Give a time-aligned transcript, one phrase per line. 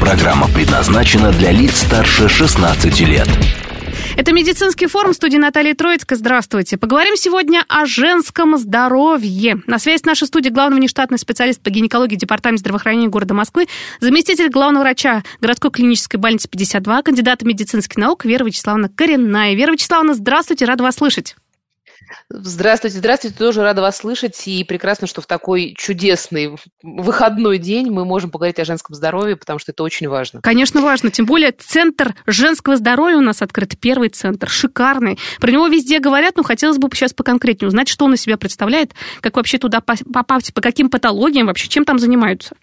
[0.00, 3.28] Программа предназначена для лиц старше 16 лет.
[4.16, 6.16] Это медицинский форум студии Натальи Троицкой.
[6.16, 6.76] Здравствуйте.
[6.76, 9.62] Поговорим сегодня о женском здоровье.
[9.66, 13.66] На связи с нашей студией главный внештатный специалист по гинекологии Департамента здравоохранения города Москвы,
[14.00, 19.54] заместитель главного врача городской клинической больницы 52, кандидат медицинских наук Вера Вячеславовна Коренная.
[19.54, 21.34] Вера Вячеславовна, здравствуйте, рада вас слышать.
[22.28, 23.36] Здравствуйте, здравствуйте.
[23.36, 24.40] Тоже рада вас слышать.
[24.46, 29.58] И прекрасно, что в такой чудесный выходной день мы можем поговорить о женском здоровье, потому
[29.58, 30.40] что это очень важно.
[30.40, 31.10] Конечно, важно.
[31.10, 33.78] Тем более центр женского здоровья у нас открыт.
[33.78, 34.48] Первый центр.
[34.48, 35.18] Шикарный.
[35.40, 38.92] Про него везде говорят, но хотелось бы сейчас поконкретнее узнать, что он из себя представляет,
[39.20, 42.54] как вообще туда попасть, по каким патологиям вообще, чем там занимаются.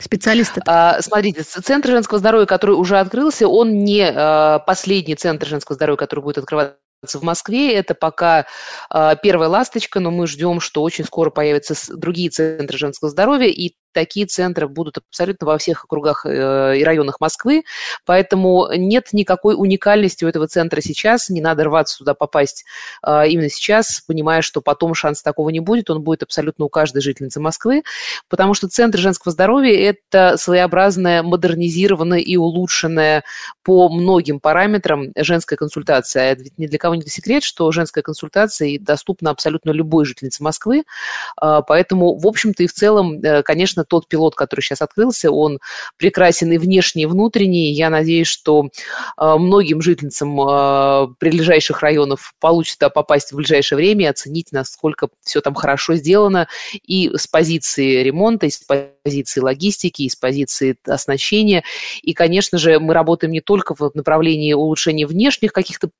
[0.00, 0.62] Специалисты.
[0.66, 5.98] А, смотрите, центр женского здоровья, который уже открылся, он не а, последний центр женского здоровья,
[5.98, 7.74] который будет открываться в Москве.
[7.74, 8.46] Это пока
[8.92, 13.74] э, первая ласточка, но мы ждем, что очень скоро появятся другие центры женского здоровья, и
[13.92, 17.64] такие центры будут абсолютно во всех округах э, и районах Москвы,
[18.04, 22.64] поэтому нет никакой уникальности у этого центра сейчас, не надо рваться туда попасть
[23.06, 27.02] э, именно сейчас, понимая, что потом шанса такого не будет, он будет абсолютно у каждой
[27.02, 27.82] жительницы Москвы,
[28.28, 33.24] потому что Центр женского здоровья– это своеобразная модернизированная и улучшенная
[33.62, 36.34] по многим параметрам женская консультация.
[36.34, 40.84] Ведь ни для кого не секрет, что женская консультация доступна абсолютно любой жительнице Москвы,
[41.40, 45.58] э, поэтому, в общем-то и в целом, конечно, конечно, тот пилот, который сейчас открылся, он
[45.96, 47.72] прекрасен и внешне, и внутренне.
[47.72, 54.08] Я надеюсь, что э, многим жительницам э, прилежащих районов получится попасть в ближайшее время и
[54.08, 56.48] оценить, насколько все там хорошо сделано
[56.86, 58.62] и с позиции ремонта, и с
[59.04, 61.62] позиции логистики, и с позиции оснащения.
[62.02, 65.90] И, конечно же, мы работаем не только в направлении улучшения внешних каких-то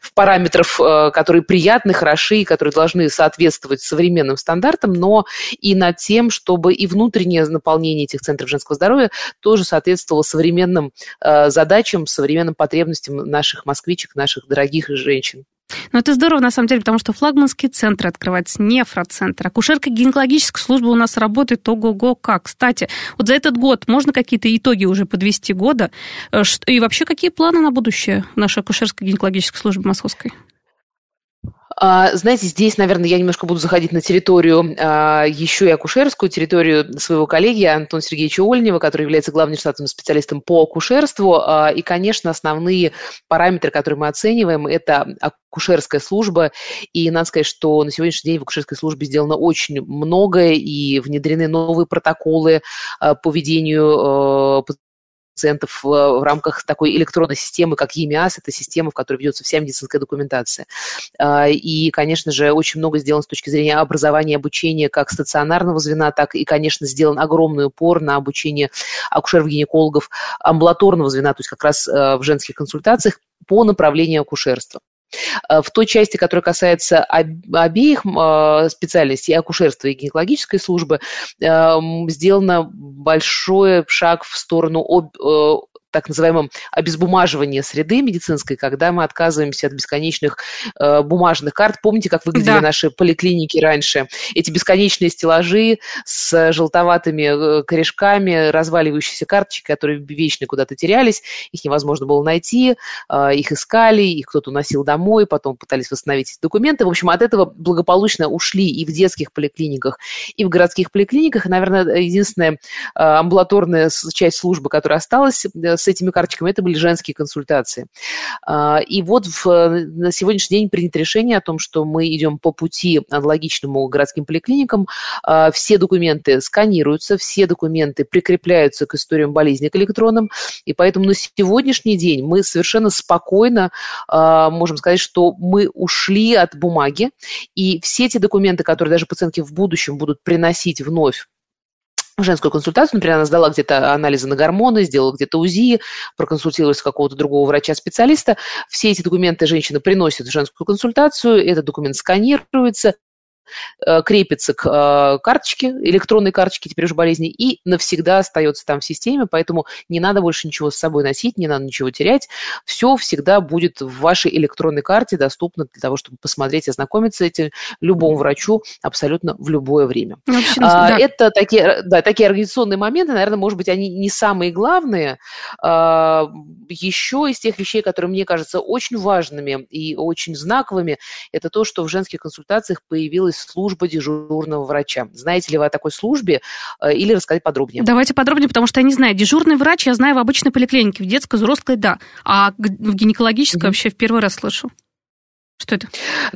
[0.00, 5.24] в параметров, э, которые приятны, хороши, которые должны соответствовать современным стандартам, но
[5.58, 9.10] и над тем, чтобы и внутреннее наполнение этих центров женского здоровья
[9.40, 15.44] тоже соответствовало современным э, задачам, современным потребностям наших москвичек, наших дорогих женщин.
[15.92, 19.46] Ну, это здорово, на самом деле, потому что флагманские центры открываются, нефроцентр.
[19.46, 22.44] Акушерка гинекологическая служба у нас работает ого-го как.
[22.44, 22.88] Кстати,
[23.18, 25.90] вот за этот год можно какие-то итоги уже подвести года?
[26.32, 30.32] Э, и вообще, какие планы на будущее нашей акушерской гинекологической службы московской?
[31.76, 36.98] А, знаете, здесь, наверное, я немножко буду заходить на территорию, а, еще и акушерскую территорию
[36.98, 41.40] своего коллеги Антона Сергеевича Ольнева, который является главным штатным специалистом по акушерству.
[41.40, 42.92] А, и, конечно, основные
[43.28, 46.50] параметры, которые мы оцениваем, это акушерская служба.
[46.92, 51.46] И надо сказать, что на сегодняшний день в акушерской службе сделано очень многое, и внедрены
[51.46, 52.62] новые протоколы
[53.00, 54.64] по ведению
[55.34, 60.00] пациентов в рамках такой электронной системы, как ЕМИАС, это система, в которой ведется вся медицинская
[60.00, 60.66] документация.
[61.18, 65.78] А, и, конечно же, очень много сделано с точки зрения образования и обучения как стационарного
[65.78, 68.70] звена, так и, конечно, сделан огромный упор на обучение
[69.10, 70.10] акушеров-гинекологов
[70.40, 74.80] амбулаторного звена, то есть как раз э, в женских консультациях по направлению акушерства.
[75.48, 81.00] Э, в той части, которая касается обеих э, специальностей, акушерства и гинекологической службы,
[81.40, 84.80] эм, сделано большой шаг в сторону
[85.90, 90.38] так называемом обезбумаживании среды медицинской, когда мы отказываемся от бесконечных
[90.78, 91.76] э, бумажных карт.
[91.82, 92.60] Помните, как выглядели да.
[92.60, 94.08] наши поликлиники раньше?
[94.34, 102.06] Эти бесконечные стеллажи с желтоватыми э, корешками, разваливающиеся карточки, которые вечно куда-то терялись, их невозможно
[102.06, 102.76] было найти,
[103.08, 106.84] э, их искали, их кто-то уносил домой, потом пытались восстановить эти документы.
[106.84, 109.98] В общем, от этого благополучно ушли и в детских поликлиниках,
[110.36, 111.46] и в городских поликлиниках.
[111.46, 112.56] И, наверное, единственная э,
[112.94, 117.86] амбулаторная часть службы, которая осталась э, с этими карточками, это были женские консультации.
[118.46, 122.52] А, и вот в, на сегодняшний день принято решение о том, что мы идем по
[122.52, 124.86] пути аналогичному городским поликлиникам.
[125.22, 130.30] А, все документы сканируются, все документы прикрепляются к историям болезни, к электронным,
[130.64, 133.70] и поэтому на сегодняшний день мы совершенно спокойно
[134.08, 137.10] а, можем сказать, что мы ушли от бумаги,
[137.54, 141.26] и все эти документы, которые даже пациентки в будущем будут приносить вновь
[142.24, 145.80] женскую консультацию, например, она сдала где-то анализы на гормоны, сделала где-то УЗИ,
[146.16, 148.36] проконсультировалась какого-то другого врача-специалиста.
[148.68, 152.94] Все эти документы женщина приносит в женскую консультацию, этот документ сканируется,
[154.04, 159.26] крепится к э, карточке, электронной карточке теперь уже болезни, и навсегда остается там в системе,
[159.26, 162.28] поэтому не надо больше ничего с собой носить, не надо ничего терять.
[162.64, 167.50] Все всегда будет в вашей электронной карте доступно для того, чтобы посмотреть, ознакомиться с этим
[167.80, 170.16] любому врачу абсолютно в любое время.
[170.26, 170.98] Ну, вообще, а, да.
[170.98, 175.18] Это такие, да, такие организационные моменты, наверное, может быть, они не самые главные.
[175.62, 176.28] А,
[176.68, 180.98] еще из тех вещей, которые мне кажутся очень важными и очень знаковыми,
[181.32, 185.08] это то, что в женских консультациях появилась служба дежурного врача.
[185.12, 186.40] Знаете ли вы о такой службе
[186.80, 187.82] э, или рассказать подробнее?
[187.82, 189.14] Давайте подробнее, потому что я не знаю.
[189.14, 191.98] Дежурный врач я знаю в обычной поликлинике, в детской, взрослой, да.
[192.24, 193.66] А в гинекологической mm-hmm.
[193.66, 194.70] вообще в первый раз слышу.
[195.60, 195.88] Что это?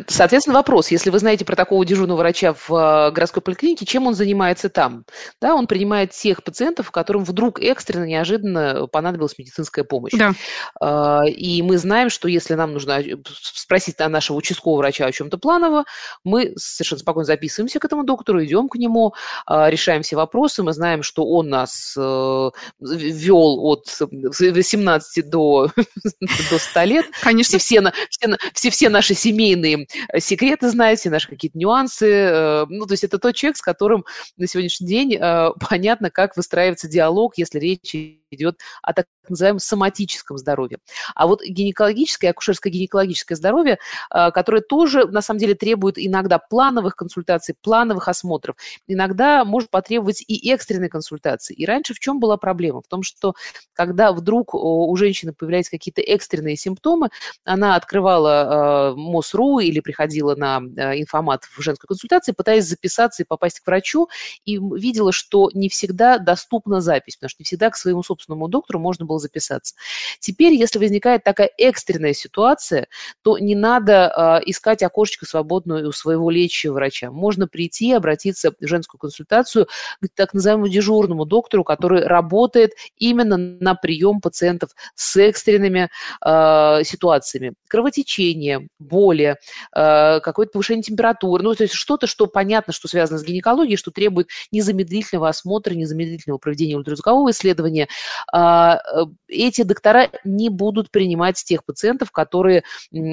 [0.07, 4.15] Соответственно, вопрос, если вы знаете про такого дежурного врача в э, городской поликлинике, чем он
[4.15, 5.07] занимается там?
[5.41, 10.13] Да, он принимает тех пациентов, которым вдруг экстренно, неожиданно понадобилась медицинская помощь.
[10.13, 10.35] Да.
[10.79, 15.39] А, и мы знаем, что если нам нужно спросить на нашего участкового врача о чем-то
[15.39, 15.85] планово,
[16.23, 19.15] мы совершенно спокойно записываемся к этому доктору, идем к нему,
[19.47, 25.71] а, решаем все вопросы, мы знаем, что он нас э, вел от 18 до,
[26.51, 27.07] до 100 лет.
[27.23, 27.59] Конечно.
[27.59, 27.81] Все,
[28.11, 32.11] все, все, все наши наши семейные э, секреты знаете, наши какие-то нюансы.
[32.11, 34.05] Э, ну, то есть это тот человек, с которым
[34.37, 37.95] на сегодняшний день э, понятно, как выстраивается диалог, если речь
[38.31, 40.79] идет о так называемом соматическом здоровье.
[41.15, 43.79] А вот гинекологическое, акушерское гинекологическое здоровье,
[44.11, 48.57] которое тоже, на самом деле, требует иногда плановых консультаций, плановых осмотров,
[48.89, 51.55] иногда может потребовать и экстренной консультации.
[51.55, 52.83] И раньше в чем была проблема?
[52.83, 53.35] В том, что
[53.73, 57.11] когда вдруг у женщины появлялись какие-то экстренные симптомы,
[57.45, 63.61] она открывала МОСРУ или приходила на э, информат в женской консультации, пытаясь записаться и попасть
[63.61, 64.09] к врачу,
[64.45, 68.79] и видела, что не всегда доступна запись, потому что не всегда к своему собственному доктору
[68.79, 69.75] можно было записаться.
[70.21, 72.89] Теперь, если возникает такая экстренная ситуация,
[73.23, 77.11] то не надо э, искать окошечко свободную у своего лечащего врача.
[77.11, 83.75] Можно прийти, обратиться в женскую консультацию к так называемому дежурному доктору, который работает именно на
[83.75, 85.91] прием пациентов с экстренными
[86.25, 87.55] э, ситуациями.
[87.69, 89.37] Кровотечение, боли,
[89.75, 93.91] э, какое-то повышение температуры, ну, то есть что-то, что понятно, что связано с гинекологией, что
[93.91, 97.89] требует незамедлительного осмотра, незамедлительного проведения ультразвукового исследования,
[98.33, 102.63] а, э, эти доктора не будут принимать тех пациентов, которые,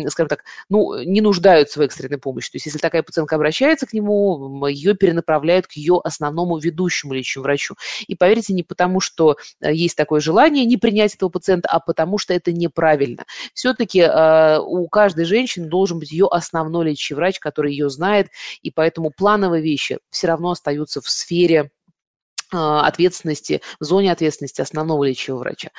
[0.07, 2.51] скажем так, ну, не нуждаются в экстренной помощи.
[2.51, 7.43] То есть если такая пациентка обращается к нему, ее перенаправляют к ее основному ведущему лечащему
[7.43, 7.75] врачу.
[8.05, 12.19] И поверьте, не потому, что э, есть такое желание не принять этого пациента, а потому
[12.19, 13.25] что это неправильно.
[13.55, 14.03] Все-таки
[14.61, 18.29] у каждой женщины женщины должен быть ее основной лечащий врач, который ее знает,
[18.61, 21.71] и поэтому плановые вещи все равно остаются в сфере
[22.51, 25.69] ответственности, в зоне ответственности основного лечащего врача.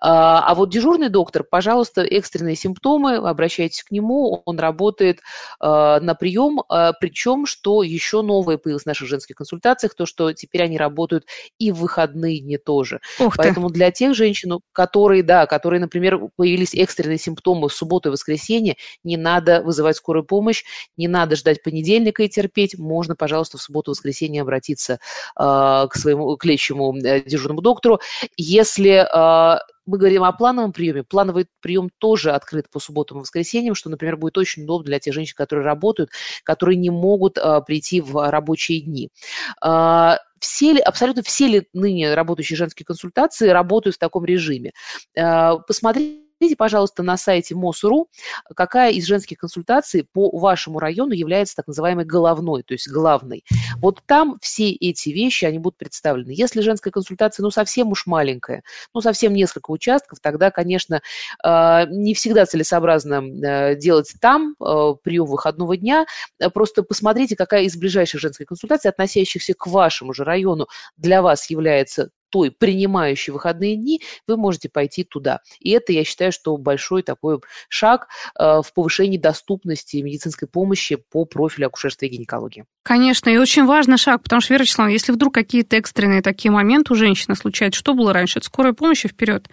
[0.00, 5.20] А, а вот дежурный доктор, пожалуйста, экстренные симптомы, обращайтесь к нему, он работает
[5.58, 6.62] а, на прием,
[7.00, 11.26] причем, что еще новое появилось в наших женских консультациях, то, что теперь они работают
[11.58, 13.00] и в выходные дни тоже.
[13.18, 13.74] Ух Поэтому ты.
[13.74, 19.16] для тех женщин, которые, да, которые, например, появились экстренные симптомы в субботу и воскресенье, не
[19.16, 20.64] надо вызывать скорую помощь,
[20.96, 24.98] не надо ждать понедельника и терпеть, можно, пожалуйста, в субботу и воскресенье обратиться
[25.34, 28.00] к своему своему, к лечащему э, дежурному доктору.
[28.36, 31.02] Если э, мы говорим о плановом приеме.
[31.02, 35.12] Плановый прием тоже открыт по субботам и воскресеньям, что, например, будет очень удобно для тех
[35.12, 36.10] женщин, которые работают,
[36.44, 39.08] которые не могут а, прийти в рабочие дни.
[39.60, 44.70] А, все ли, абсолютно все ли ныне работающие женские консультации работают в таком режиме?
[45.18, 48.08] А, посмотрите Посмотрите, пожалуйста, на сайте МОСРУ,
[48.56, 53.44] какая из женских консультаций по вашему району является так называемой головной, то есть главной.
[53.76, 56.30] Вот там все эти вещи, они будут представлены.
[56.30, 58.62] Если женская консультация, ну, совсем уж маленькая,
[58.94, 61.02] ну, совсем несколько участков, тогда, конечно,
[61.44, 66.06] э, не всегда целесообразно э, делать там э, прием выходного дня.
[66.54, 72.08] Просто посмотрите, какая из ближайших женских консультаций, относящихся к вашему же району, для вас является
[72.30, 75.40] той, принимающей выходные дни, вы можете пойти туда.
[75.58, 78.08] И это, я считаю, что большой такой шаг
[78.38, 82.64] э, в повышении доступности медицинской помощи по профилю акушерства и гинекологии.
[82.82, 86.92] Конечно, и очень важный шаг, потому что, Вера Вячеславовна, если вдруг какие-то экстренные такие моменты
[86.92, 88.38] у женщины случаются, что было раньше?
[88.38, 89.48] Это скорая помощь и вперед.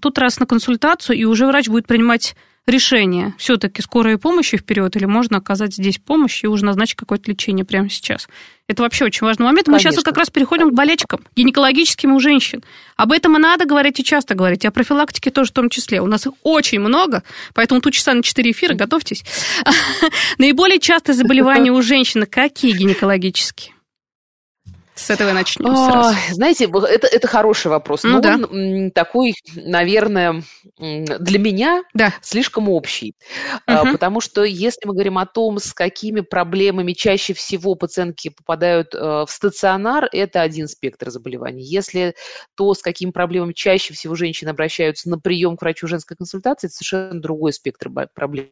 [0.00, 4.96] Тут раз на консультацию, и уже врач будет принимать решение, все-таки скорая помощь и вперед,
[4.96, 8.28] или можно оказать здесь помощь и уже назначить какое-то лечение прямо сейчас.
[8.68, 9.66] Это вообще очень важный момент.
[9.66, 9.72] Конечно.
[9.72, 12.64] Мы сейчас вот как раз переходим к болельщикам, гинекологическим у женщин.
[12.96, 14.64] Об этом и надо говорить и часто говорить.
[14.64, 16.00] О профилактике тоже в том числе.
[16.00, 17.22] У нас их очень много,
[17.54, 19.24] поэтому тут часа на 4 эфира, готовьтесь.
[20.38, 23.75] Наиболее частые заболевания у женщин какие гинекологические?
[24.96, 28.02] С этого начнем а, Знаете, это, это хороший вопрос.
[28.02, 28.36] Ну, да.
[28.36, 30.42] он такой, наверное,
[30.78, 32.14] для меня да.
[32.22, 33.14] слишком общий.
[33.68, 33.92] Угу.
[33.92, 38.98] Потому что если мы говорим о том, с какими проблемами чаще всего пациентки попадают э,
[38.98, 41.62] в стационар, это один спектр заболеваний.
[41.62, 42.14] Если
[42.56, 46.74] то, с какими проблемами чаще всего женщины обращаются на прием к врачу женской консультации, это
[46.74, 48.48] совершенно другой спектр проблем.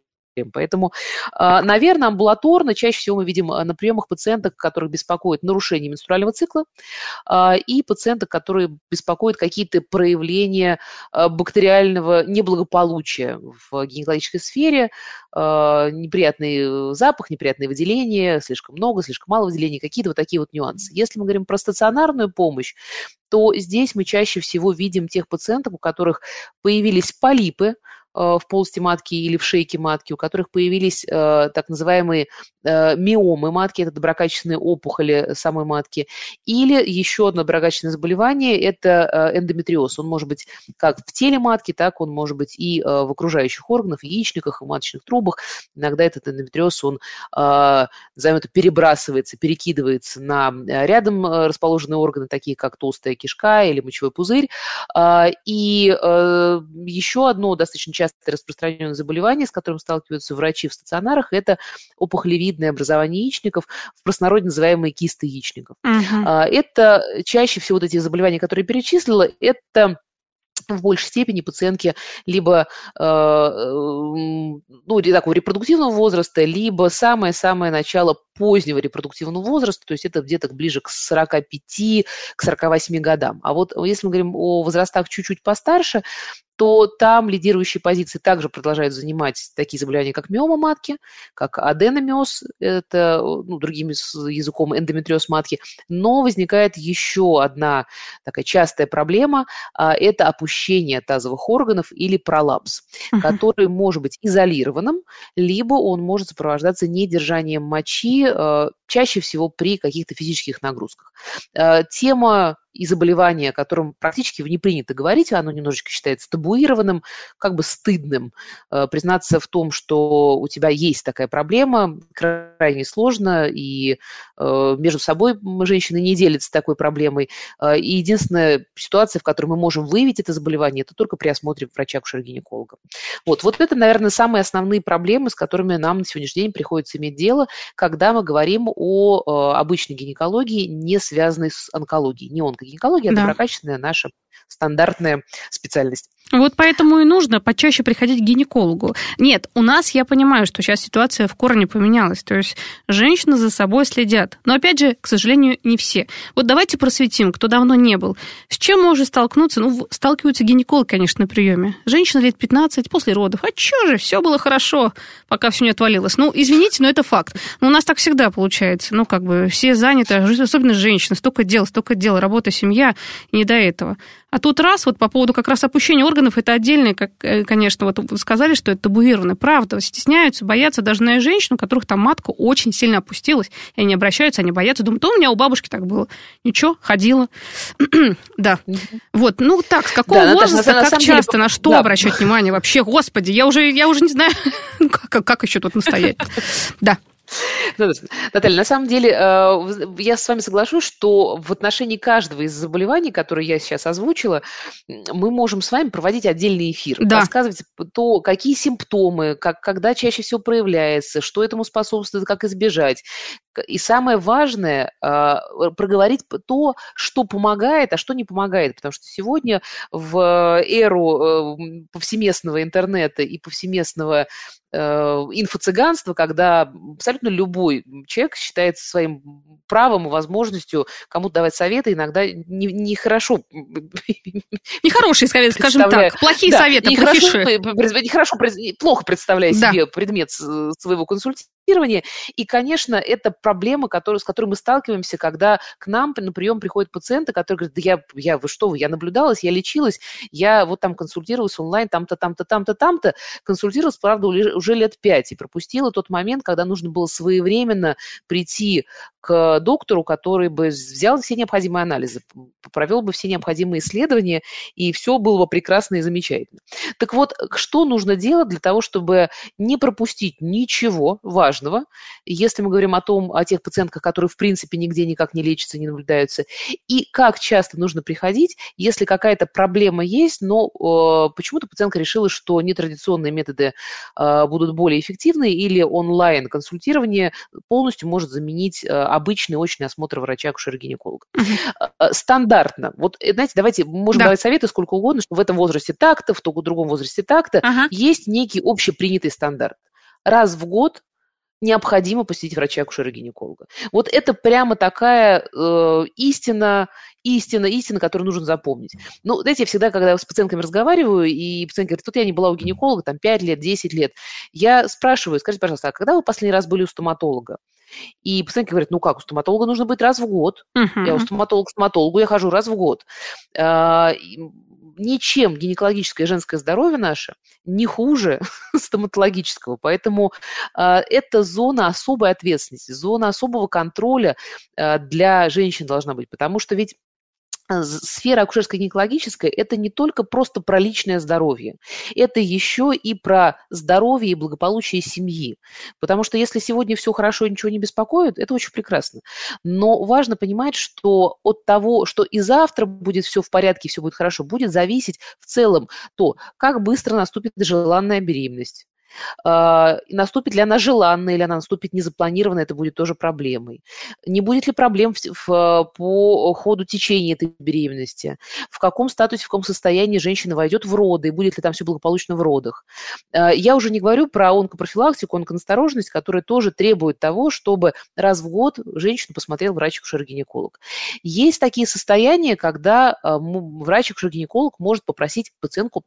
[0.52, 0.92] Поэтому,
[1.32, 6.32] а, наверное, амбулаторно чаще всего мы видим а, на приемах пациенток, которых беспокоит нарушение менструального
[6.32, 6.64] цикла,
[7.26, 10.78] а, и пациенток, которые беспокоят какие-то проявления
[11.12, 14.90] бактериального неблагополучия в гинекологической сфере,
[15.34, 20.92] неприятный запах, неприятные выделения, слишком много, слишком мало выделений, какие-то вот такие вот нюансы.
[20.94, 22.74] Если мы говорим про стационарную помощь,
[23.28, 26.20] то здесь мы чаще всего видим тех пациентов, у которых
[26.62, 27.74] появились полипы,
[28.14, 32.28] в полости матки или в шейке матки, у которых появились э, так называемые
[32.62, 36.06] э, миомы матки, это доброкачественные опухоли самой матки,
[36.44, 39.98] или еще одно доброкачественное заболевание– это эндометриоз.
[39.98, 44.00] Он может быть как в теле матки, так он может быть и в окружающих органах,
[44.00, 45.38] в яичниках, в маточных трубах.
[45.74, 47.00] Иногда этот эндометриоз, он,
[47.34, 54.48] назовем это, перебрасывается, перекидывается на рядом расположенные органы, такие как толстая кишка или мочевой пузырь.
[55.44, 61.58] И еще одно достаточно часто часто распространенное заболевание, с которым сталкиваются врачи в стационарах, это
[61.96, 65.76] опухолевидное образование яичников, в простонародье называемые кисты яичников.
[65.84, 66.28] Угу.
[66.28, 69.98] Это чаще всего вот эти заболевания, которые я перечислила, это
[70.68, 71.94] в большей степени пациентки
[72.26, 72.68] либо
[72.98, 80.48] э, ну, такого репродуктивного возраста, либо самое-самое начало позднего репродуктивного возраста, то есть это где-то
[80.52, 82.06] ближе к 45,
[82.36, 83.40] к 48 годам.
[83.42, 86.02] А вот если мы говорим о возрастах чуть-чуть постарше,
[86.56, 90.96] то там лидирующие позиции также продолжают занимать такие заболевания, как миома матки,
[91.34, 95.58] как аденомиоз, это, ну, другим языком, эндометриоз матки,
[95.88, 97.86] но возникает еще одна
[98.24, 102.82] такая частая проблема, а, это опущение тазовых органов или пролапс,
[103.12, 103.20] uh-huh.
[103.20, 105.02] который может быть изолированным,
[105.36, 111.12] либо он может сопровождаться недержанием мочи, а, чаще всего при каких-то физических нагрузках.
[111.56, 117.04] А, тема и заболевание, о котором практически не принято говорить, оно немножечко считается табуированным,
[117.38, 118.32] как бы стыдным.
[118.70, 123.98] Э, признаться в том, что у тебя есть такая проблема, крайне сложно, и
[124.36, 127.30] э, между собой женщины не делятся такой проблемой.
[127.62, 131.68] Э, и единственная ситуация, в которой мы можем выявить это заболевание, это только при осмотре
[131.72, 132.78] врача-акушера-гинеколога.
[133.24, 137.14] Вот, вот это, наверное, самые основные проблемы, с которыми нам на сегодняшний день приходится иметь
[137.14, 143.22] дело, когда мы говорим о обычной гинекологии, не связанной с онкологией, не онкологией гинекология да.
[143.22, 144.10] доброкачественная наша
[144.48, 146.10] стандартная специальность.
[146.32, 148.96] Вот поэтому и нужно почаще приходить к гинекологу.
[149.18, 152.22] Нет, у нас я понимаю, что сейчас ситуация в корне поменялась.
[152.24, 152.56] То есть
[152.88, 154.38] женщины за собой следят.
[154.44, 156.06] Но опять же, к сожалению, не все.
[156.34, 158.16] Вот давайте просветим, кто давно не был.
[158.48, 159.60] С чем может столкнуться?
[159.60, 161.76] Ну, сталкиваются гинеколог, конечно, на приеме.
[161.84, 163.40] Женщина лет 15 после родов.
[163.44, 164.94] А что же, все было хорошо,
[165.28, 166.16] пока все не отвалилось.
[166.16, 167.36] Ну, извините, но это факт.
[167.60, 168.94] Но у нас так всегда получается.
[168.94, 171.16] Ну, как бы все заняты, особенно женщины.
[171.16, 172.94] Столько дел, столько дел, работа, семья,
[173.30, 173.98] не до этого.
[174.34, 177.86] А тут раз, вот по поводу как раз опущения органов, это отдельное, как, э, конечно,
[177.86, 179.36] вот сказали, что это табуировано.
[179.36, 183.94] Правда, стесняются, боятся даже на женщин, у которых там матка очень сильно опустилась, и они
[183.94, 186.08] обращаются, они боятся, думают, то у меня у бабушки так было.
[186.42, 187.28] Ничего, ходила.
[188.36, 188.58] да.
[189.12, 191.44] Вот, ну так, с какого да, возраста, Наташа, как часто, деле...
[191.44, 191.78] на что да.
[191.78, 192.82] обращать внимание вообще?
[192.82, 194.32] Господи, я уже, я уже не знаю,
[195.10, 196.16] как, как еще тут настоять.
[196.80, 196.98] Да.
[197.78, 197.90] Ну,
[198.32, 203.10] Наталья, на самом деле, э, я с вами соглашусь, что в отношении каждого из заболеваний,
[203.10, 204.42] которые я сейчас озвучила,
[204.88, 207.20] мы можем с вами проводить отдельный эфир, да.
[207.20, 207.62] рассказывать
[207.92, 213.02] то, какие симптомы, как, когда чаще всего проявляется, что этому способствует, как избежать.
[213.66, 215.34] И самое важное, э,
[215.76, 218.76] проговорить то, что помогает, а что не помогает.
[218.76, 219.62] Потому что сегодня
[219.92, 224.26] в эру э, повсеместного интернета и повсеместного
[224.74, 229.22] инфо-цыганство, когда абсолютно любой человек считает своим
[229.66, 233.40] правом и возможностью кому-то давать советы, иногда нехорошо.
[233.50, 234.42] Не
[234.82, 236.18] Нехорошие советы, скажем так.
[236.18, 238.36] Плохие да, советы, нехорошо, нехорошо,
[238.78, 239.72] плохо представляя да.
[239.72, 245.86] себе предмет своего консультирования и, конечно, это проблема, которую, с которой мы сталкиваемся, когда к
[245.86, 247.82] нам на прием приходят пациенты, которые говорят, да
[248.20, 252.44] я, я вы что, я наблюдалась, я лечилась, я вот там консультировалась онлайн, там-то, там-то,
[252.44, 257.96] там-то, там-то, консультировалась, правда, уже лет пять, и пропустила тот момент, когда нужно было своевременно
[258.26, 258.86] прийти
[259.20, 262.20] к доктору, который бы взял все необходимые анализы,
[262.72, 264.42] провел бы все необходимые исследования,
[264.74, 266.60] и все было бы прекрасно и замечательно.
[266.98, 271.84] Так вот, что нужно делать для того, чтобы не пропустить ничего важного, важного,
[272.24, 275.78] если мы говорим о том, о тех пациентках, которые в принципе нигде никак не лечатся,
[275.78, 276.44] не наблюдаются,
[276.88, 282.60] и как часто нужно приходить, если какая-то проблема есть, но э, почему-то пациентка решила, что
[282.60, 283.72] нетрадиционные методы
[284.18, 287.32] э, будут более эффективны, или онлайн-консультирование
[287.68, 291.26] полностью может заменить э, обычный очный осмотр врача-акушера-гинеколога.
[291.36, 292.12] Uh-huh.
[292.12, 292.92] Стандартно.
[292.96, 294.24] Вот, э, знаете, давайте, можем да.
[294.26, 297.62] давать советы сколько угодно, что в этом возрасте так-то, в другом возрасте так-то.
[297.90, 299.76] Есть некий общепринятый стандарт.
[300.24, 301.02] Раз в год
[301.60, 303.66] необходимо посетить врача-акушера-гинеколога.
[303.92, 306.88] Вот это прямо такая э, истина,
[307.22, 308.94] истина, истина, которую нужно запомнить.
[309.22, 312.50] Ну, знаете, я всегда, когда с пациентками разговариваю, и пациент говорит, тут я не была
[312.50, 314.12] у гинеколога, там, 5 лет, 10 лет,
[314.52, 317.58] я спрашиваю, скажите, пожалуйста, а когда вы последний раз были у стоматолога?
[318.22, 320.64] И пациентка говорит, ну как, у стоматолога нужно быть раз в год.
[320.76, 321.06] Uh-huh.
[321.06, 323.04] Я у стоматолога к стоматологу, я хожу раз в год.
[323.56, 324.12] А,
[324.96, 327.34] ничем гинекологическое и женское здоровье наше
[327.64, 328.40] не хуже
[328.76, 329.76] стоматологического.
[329.76, 330.32] Поэтому
[330.76, 334.36] э, это зона особой ответственности, зона особого контроля
[334.76, 336.28] э, для женщин должна быть.
[336.28, 337.03] Потому что ведь а,
[337.82, 341.76] сфера акушерско-гинекологическая– это не только просто про личное здоровье,
[342.14, 345.58] это еще и про здоровье и благополучие семьи.
[346.00, 349.20] Потому что если сегодня все хорошо и ничего не беспокоит, это очень прекрасно.
[349.62, 354.14] Но важно понимать, что от того, что и завтра будет все в порядке, все будет
[354.14, 358.86] хорошо, будет зависеть в целом то, как быстро наступит желанная беременность,
[359.44, 363.82] наступит ли она желанно или она наступит незапланированно, это будет тоже проблемой.
[364.26, 368.38] Не будет ли проблем в, в, по ходу течения этой беременности?
[368.70, 371.84] В каком статусе, в каком состоянии женщина войдет в роды, и будет ли там все
[371.84, 372.84] благополучно в родах?
[373.32, 378.48] А, я уже не говорю про онкопрофилактику, онконасторожность, которая тоже требует того, чтобы раз в
[378.48, 380.80] год женщину посмотрел врач-акушер-гинеколог.
[381.22, 386.02] Есть такие состояния, когда а, врач-акушер-гинеколог может попросить пациентку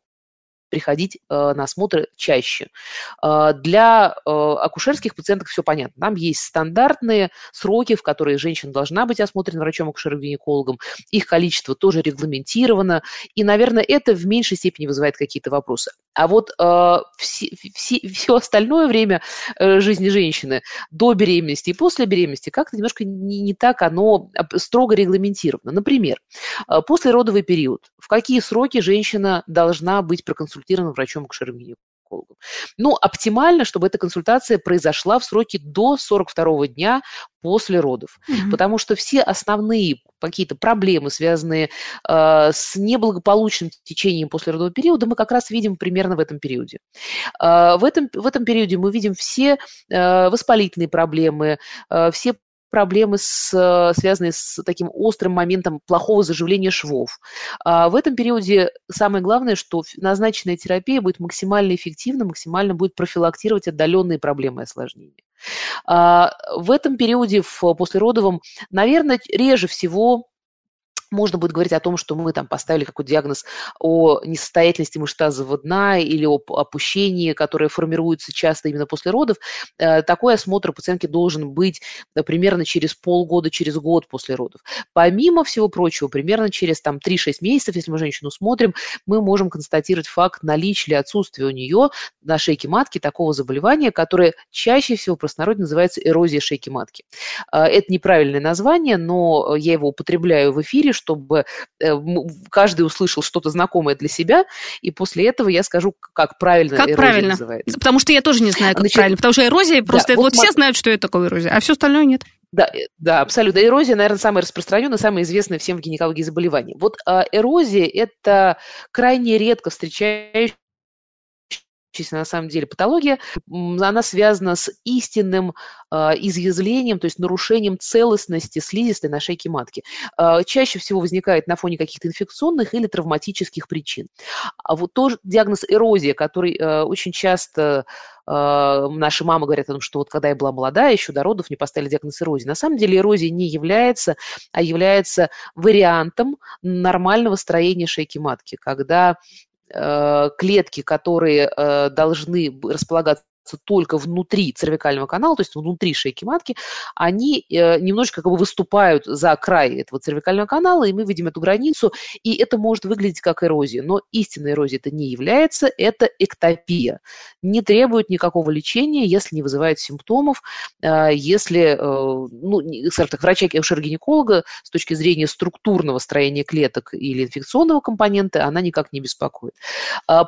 [0.70, 2.68] приходить э, на осмотры чаще.
[3.24, 6.00] Э, для э, акушерских пациентов все понятно.
[6.00, 10.78] Там есть стандартные сроки, в которые женщина должна быть осмотрена врачом-акушером-гинекологом.
[11.12, 13.04] Их количество тоже регламентировано.
[13.36, 15.92] И, наверное, это в меньшей степени вызывает какие-то вопросы.
[16.14, 19.22] А вот э, все, все, все остальное время
[19.58, 24.96] э, жизни женщины до беременности и после беременности как-то немножко не, не так оно строго
[24.96, 25.72] регламентировано.
[25.72, 26.20] Например,
[26.68, 27.92] э, послеродовый период.
[28.00, 32.36] В какие сроки женщина должна быть проконсультирована проконсультирован врачом-акушером-гинекологом.
[32.78, 37.02] Ну, оптимально, чтобы эта консультация произошла в сроке до 42 дня
[37.42, 38.52] после родов, mm-hmm.
[38.52, 41.70] потому что все основные какие-то проблемы, связанные
[42.08, 46.80] э, с неблагополучным течением послеродового периода, мы как раз видим примерно в этом периоде.
[47.42, 49.58] Э, в, этом, в этом периоде мы видим все
[49.90, 51.58] э, воспалительные проблемы,
[51.90, 52.36] э, все
[52.70, 57.20] проблемы, с, э, связанные с таким острым моментом плохого заживления швов.
[57.64, 63.68] А в этом периоде самое главное, что назначенная терапия будет максимально эффективна, максимально будет профилактировать
[63.68, 65.24] отдаленные проблемы и осложнения.
[65.86, 70.28] А в этом периоде, в послеродовом, наверное, реже всего
[71.12, 73.46] можно будет говорить о том, что мы там поставили какой-то диагноз
[73.80, 79.38] о несостоятельности мышц тазового дна или о опущении, которое формируется часто именно после родов.
[79.78, 81.82] Э, такой осмотр у пациентки должен быть
[82.16, 84.62] э, примерно через полгода, через год после родов.
[84.94, 88.74] Помимо всего прочего, примерно через там 3-6 месяцев, если мы женщину смотрим,
[89.06, 91.90] мы можем констатировать факт наличия или отсутствия у нее
[92.22, 97.04] на шейке матки такого заболевания, которое чаще всего в простонародье называется эрозия шейки матки.
[97.52, 101.46] Э, это неправильное название, но я его употребляю в эфире, чтобы
[101.80, 101.94] э,
[102.50, 104.46] каждый услышал что-то знакомое для себя,
[104.82, 107.30] и после этого я скажу, как правильно как эрозия правильно?
[107.30, 107.80] называется.
[107.80, 110.24] Потому что я тоже не знаю, как Значит, правильно, потому что эрозия просто, да, вот,
[110.24, 112.24] вот все знают, что это такое эрозия, а все остальное нет.
[112.52, 113.60] Да, э, да, абсолютно.
[113.60, 116.76] Эрозия, наверное, самое распространенное, самое известное всем в гинекологии заболевание.
[116.80, 118.58] Вот а, эрозия– это
[118.92, 120.56] крайне редко встречающаяся
[122.12, 123.20] на самом деле патология,
[123.50, 125.54] она связана с истинным
[125.92, 129.84] э, изъязвлением, то есть нарушением целостности слизистой на шейке матки.
[130.18, 134.08] Э, чаще всего возникает на фоне каких-то инфекционных или травматических причин.
[134.64, 137.86] А вот тоже диагноз эрозия, который э, очень часто
[138.30, 141.56] наши мамы говорят о том, что вот когда я была молодая, еще до родов не
[141.56, 142.46] поставили диагноз эрозии.
[142.46, 144.18] На самом деле эрозия не является,
[144.52, 149.16] а является вариантом нормального строения шейки матки, когда
[150.38, 156.56] клетки, которые э, должны располагаться только внутри цервикального канала, то есть внутри шейки матки,
[156.96, 161.40] они э, немножечко как бы выступают за край этого цервикального канала, и мы видим эту
[161.40, 163.84] границу, и это может выглядеть как эрозия.
[163.84, 167.00] Но истинной эрозией это не является, это эктопия.
[167.42, 170.42] Не требует никакого лечения, если не вызывает симптомов,
[170.82, 177.80] э, если, э, ну, скажем так, врача-гинеколога с точки зрения структурного строения клеток или инфекционного
[177.80, 179.54] компонента, она никак не беспокоит.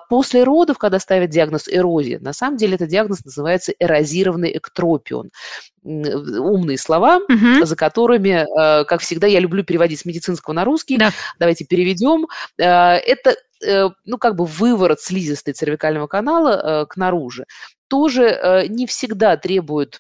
[0.10, 5.32] После родов, когда ставят диагноз эрозия, на самом деле это диагноз диагноз называется эрозированный эктропион.
[5.84, 7.66] Умные слова, угу.
[7.66, 10.98] за которыми, э, как всегда, я люблю переводить с медицинского на русский.
[10.98, 11.12] Да.
[11.40, 12.28] Давайте переведем.
[12.58, 13.36] Э, это
[14.06, 17.44] ну, как бы выворот слизистой цервикального канала к наружу
[17.90, 20.00] тоже не всегда требует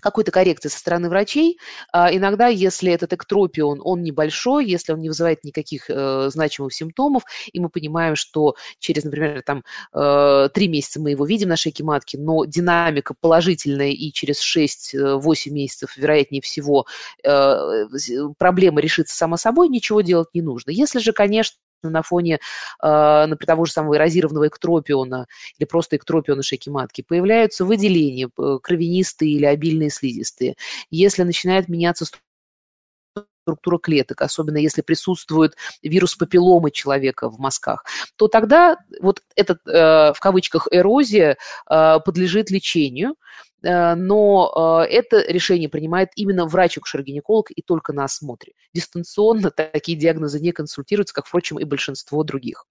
[0.00, 1.58] какой-то коррекции со стороны врачей.
[1.92, 7.22] А иногда, если этот эктропион, он небольшой, если он не вызывает никаких э, значимых симптомов,
[7.52, 11.84] и мы понимаем, что через, например, там, э, 3 месяца мы его видим на шейке
[11.84, 16.86] матки, но динамика положительная, и через 6-8 месяцев, вероятнее всего,
[17.24, 17.86] э,
[18.38, 20.70] проблема решится сама собой, ничего делать не нужно.
[20.70, 22.38] Если же, конечно, на фоне,
[22.82, 25.26] э, например, того же самого эрозированного эктропиона
[25.58, 28.28] или просто эктропиона шейки матки, появляются выделения,
[28.62, 30.56] кровянистые или обильные слизистые.
[30.90, 32.06] Если начинает меняться
[33.46, 37.84] структура клеток, особенно если присутствует вирус папилломы человека в мазках,
[38.16, 41.36] то тогда вот этот, э, в кавычках, эрозия
[41.70, 43.14] э, подлежит лечению,
[43.55, 43.55] Э,
[43.94, 48.52] но э, это решение принимает именно врач-акушер-гинеколог и только на осмотре.
[48.72, 52.66] Дистанционно такие диагнозы не консультируются, как, впрочем, и большинство других.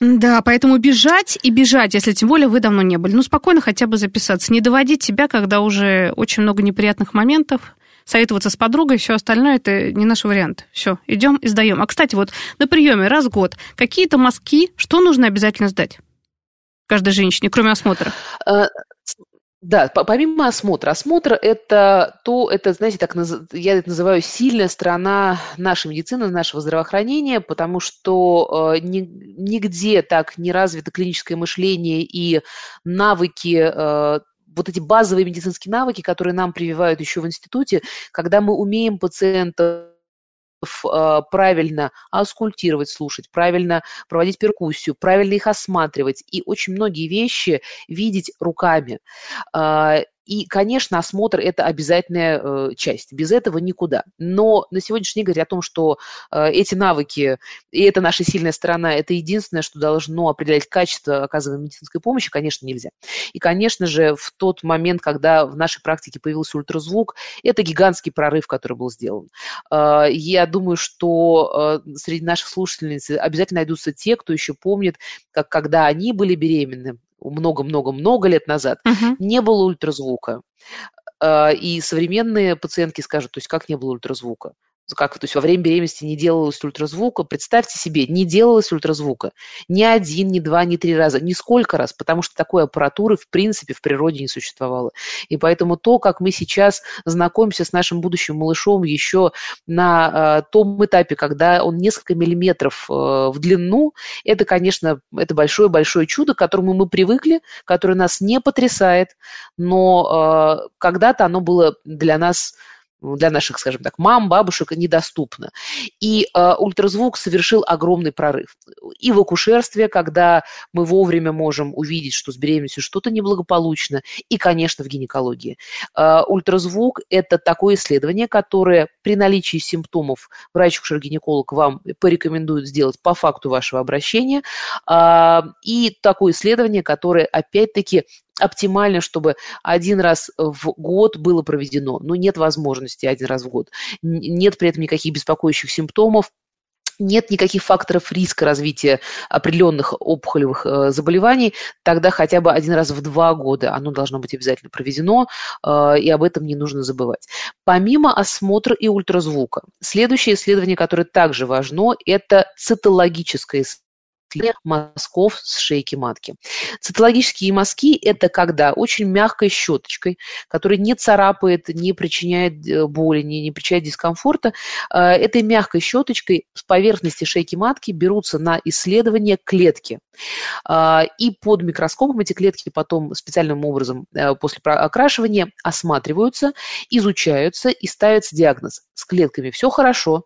[0.00, 3.14] Да, поэтому бежать и бежать, если тем более вы давно не были.
[3.14, 4.52] Ну, спокойно хотя бы записаться.
[4.52, 7.76] Не доводить себя, когда уже очень много неприятных моментов.
[8.04, 10.66] Советоваться с подругой, все остальное это не наш вариант.
[10.72, 11.80] Все, идем и сдаем.
[11.80, 15.98] А, кстати, вот на приеме раз в год какие-то мазки, что нужно обязательно сдать?
[16.86, 18.12] каждой женщине, кроме осмотра?
[19.66, 20.90] Да, помимо осмотра.
[20.90, 23.16] Осмотр– это то, это, знаете, так
[23.52, 30.52] я это называю сильная сторона нашей медицины, нашего здравоохранения, потому что э, нигде так не
[30.52, 32.42] развито клиническое мышление и
[32.84, 34.20] навыки э,
[34.54, 37.80] вот эти базовые медицинские навыки, которые нам прививают еще в институте,
[38.12, 39.93] когда мы умеем пациента
[41.30, 49.00] правильно аскультировать, слушать, правильно проводить перкуссию, правильно их осматривать и очень многие вещи видеть руками.
[50.24, 53.12] И, конечно, осмотр– это обязательная э, часть.
[53.12, 54.04] Без этого никуда.
[54.18, 55.98] Но на сегодняшний день говорить о том, что
[56.30, 57.38] э, эти навыки
[57.70, 62.66] и это наша сильная сторона, это единственное, что должно определять качество оказываемой медицинской помощи, конечно,
[62.66, 62.90] нельзя.
[63.32, 68.46] И, конечно же, в тот момент, когда в нашей практике появился ультразвук, это гигантский прорыв,
[68.46, 69.28] который был сделан.
[69.70, 74.96] Э, я думаю, что среди наших слушательниц обязательно найдутся те, кто еще помнит,
[75.32, 79.16] как когда они были беременны, много-много-много лет назад, угу.
[79.18, 80.42] не было ультразвука.
[81.20, 84.52] А, и современные пациентки скажут, то есть как не было ультразвука?
[84.94, 89.32] Как, то есть во время беременности не делалось ультразвука, представьте себе, не делалось ультразвука
[89.68, 93.28] ни один, ни два, ни три раза, ни сколько раз, потому что такой аппаратуры в
[93.28, 94.90] принципе в природе не существовало.
[95.28, 99.32] И поэтому то, как мы сейчас знакомимся с нашим будущим малышом еще
[99.66, 103.94] на э, том этапе, когда он несколько миллиметров э, в длину,
[104.24, 109.16] это, конечно, это большое-большое чудо, к которому мы привыкли, которое нас не потрясает,
[109.56, 112.54] но э, когда-то оно было для нас
[113.04, 115.50] для наших, скажем так, мам, бабушек недоступно.
[116.00, 118.56] И э, ультразвук совершил огромный прорыв.
[118.98, 124.84] И в акушерстве, когда мы вовремя можем увидеть, что с беременностью что-то неблагополучно, и, конечно,
[124.84, 125.58] в гинекологии.
[125.96, 133.50] Э, ультразвук– это такое исследование, которое при наличии симптомов врач-акушер-гинеколог вам порекомендует сделать по факту
[133.50, 134.42] вашего обращения.
[134.90, 138.04] Э, и такое исследование, которое, опять-таки,
[138.40, 141.98] оптимально, чтобы один раз в год было проведено.
[142.00, 143.70] Но нет возможности один раз в год.
[144.02, 146.30] Нет при этом никаких беспокоящих симптомов,
[146.98, 153.00] нет никаких факторов риска развития определенных опухолевых э, заболеваний, тогда хотя бы один раз в
[153.00, 155.26] два года оно должно быть обязательно проведено,
[155.66, 157.26] э, и об этом не нужно забывать.
[157.64, 163.83] Помимо осмотра и ультразвука, следующее исследование, которое также важно, это цитологическое исследование
[164.34, 166.34] исследования мазков с шейки матки.
[166.80, 170.18] Цитологические мазки– это когда очень мягкой щеточкой,
[170.48, 174.52] которая не царапает, не причиняет э, боли, не, не причиняет дискомфорта,
[174.92, 179.98] э, этой мягкой щеточкой с поверхности шейки матки берутся на исследование клетки.
[180.68, 184.06] Э, и под микроскопом эти клетки потом специальным образом
[184.40, 186.52] после окрашивания осматриваются,
[186.90, 188.82] изучаются и ставится диагноз.
[188.94, 190.24] С клетками все хорошо,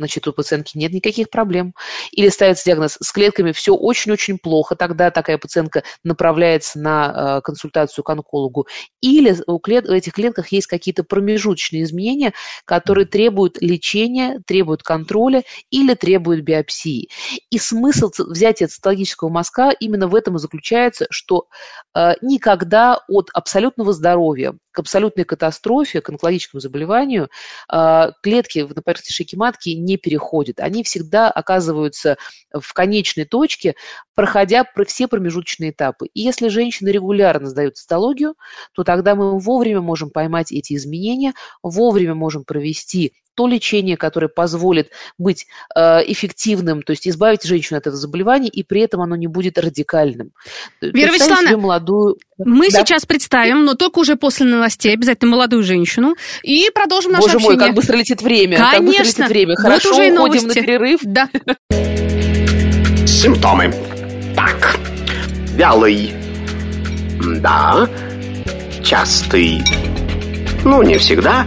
[0.00, 1.74] значит, у пациентки нет никаких проблем.
[2.12, 8.02] Или ставится диагноз с клетками все очень-очень плохо, тогда такая пациентка направляется на э, консультацию
[8.02, 8.66] к онкологу.
[9.00, 12.32] Или у клет, в этих клетках есть какие-то промежуточные изменения,
[12.64, 17.08] которые требуют лечения, требуют контроля или требуют биопсии.
[17.50, 21.46] И смысл взятия цитологического мазка именно в этом и заключается, что
[21.94, 27.28] э, никогда от абсолютного здоровья абсолютной катастрофе, к онкологическому заболеванию,
[27.68, 30.60] а, клетки на поверхности шейки матки не переходят.
[30.60, 32.16] Они всегда оказываются
[32.52, 33.74] в конечной точке,
[34.14, 36.06] проходя все промежуточные этапы.
[36.12, 38.34] И если женщина регулярно сдает цитологию,
[38.74, 44.90] то тогда мы вовремя можем поймать эти изменения, вовремя можем провести то лечение, которое позволит
[45.18, 49.26] быть э, эффективным, то есть избавить женщину от этого заболевания, и при этом оно не
[49.26, 50.32] будет радикальным.
[50.80, 52.18] Вера Вячеславовна, молодую...
[52.38, 52.80] мы да?
[52.80, 57.56] сейчас представим, но только уже после новостей, обязательно молодую женщину, и продолжим наше Боже общение.
[57.56, 58.56] мой, как быстро летит время.
[58.56, 58.78] Конечно.
[58.78, 59.56] Как быстро летит время.
[59.56, 61.00] Хорошо, вот уже и уходим на перерыв.
[61.02, 61.28] Да.
[63.06, 63.74] Симптомы.
[64.34, 64.76] Так,
[65.54, 66.14] вялый.
[67.40, 67.88] Да.
[68.82, 69.62] Частый.
[70.64, 71.46] Ну, не всегда.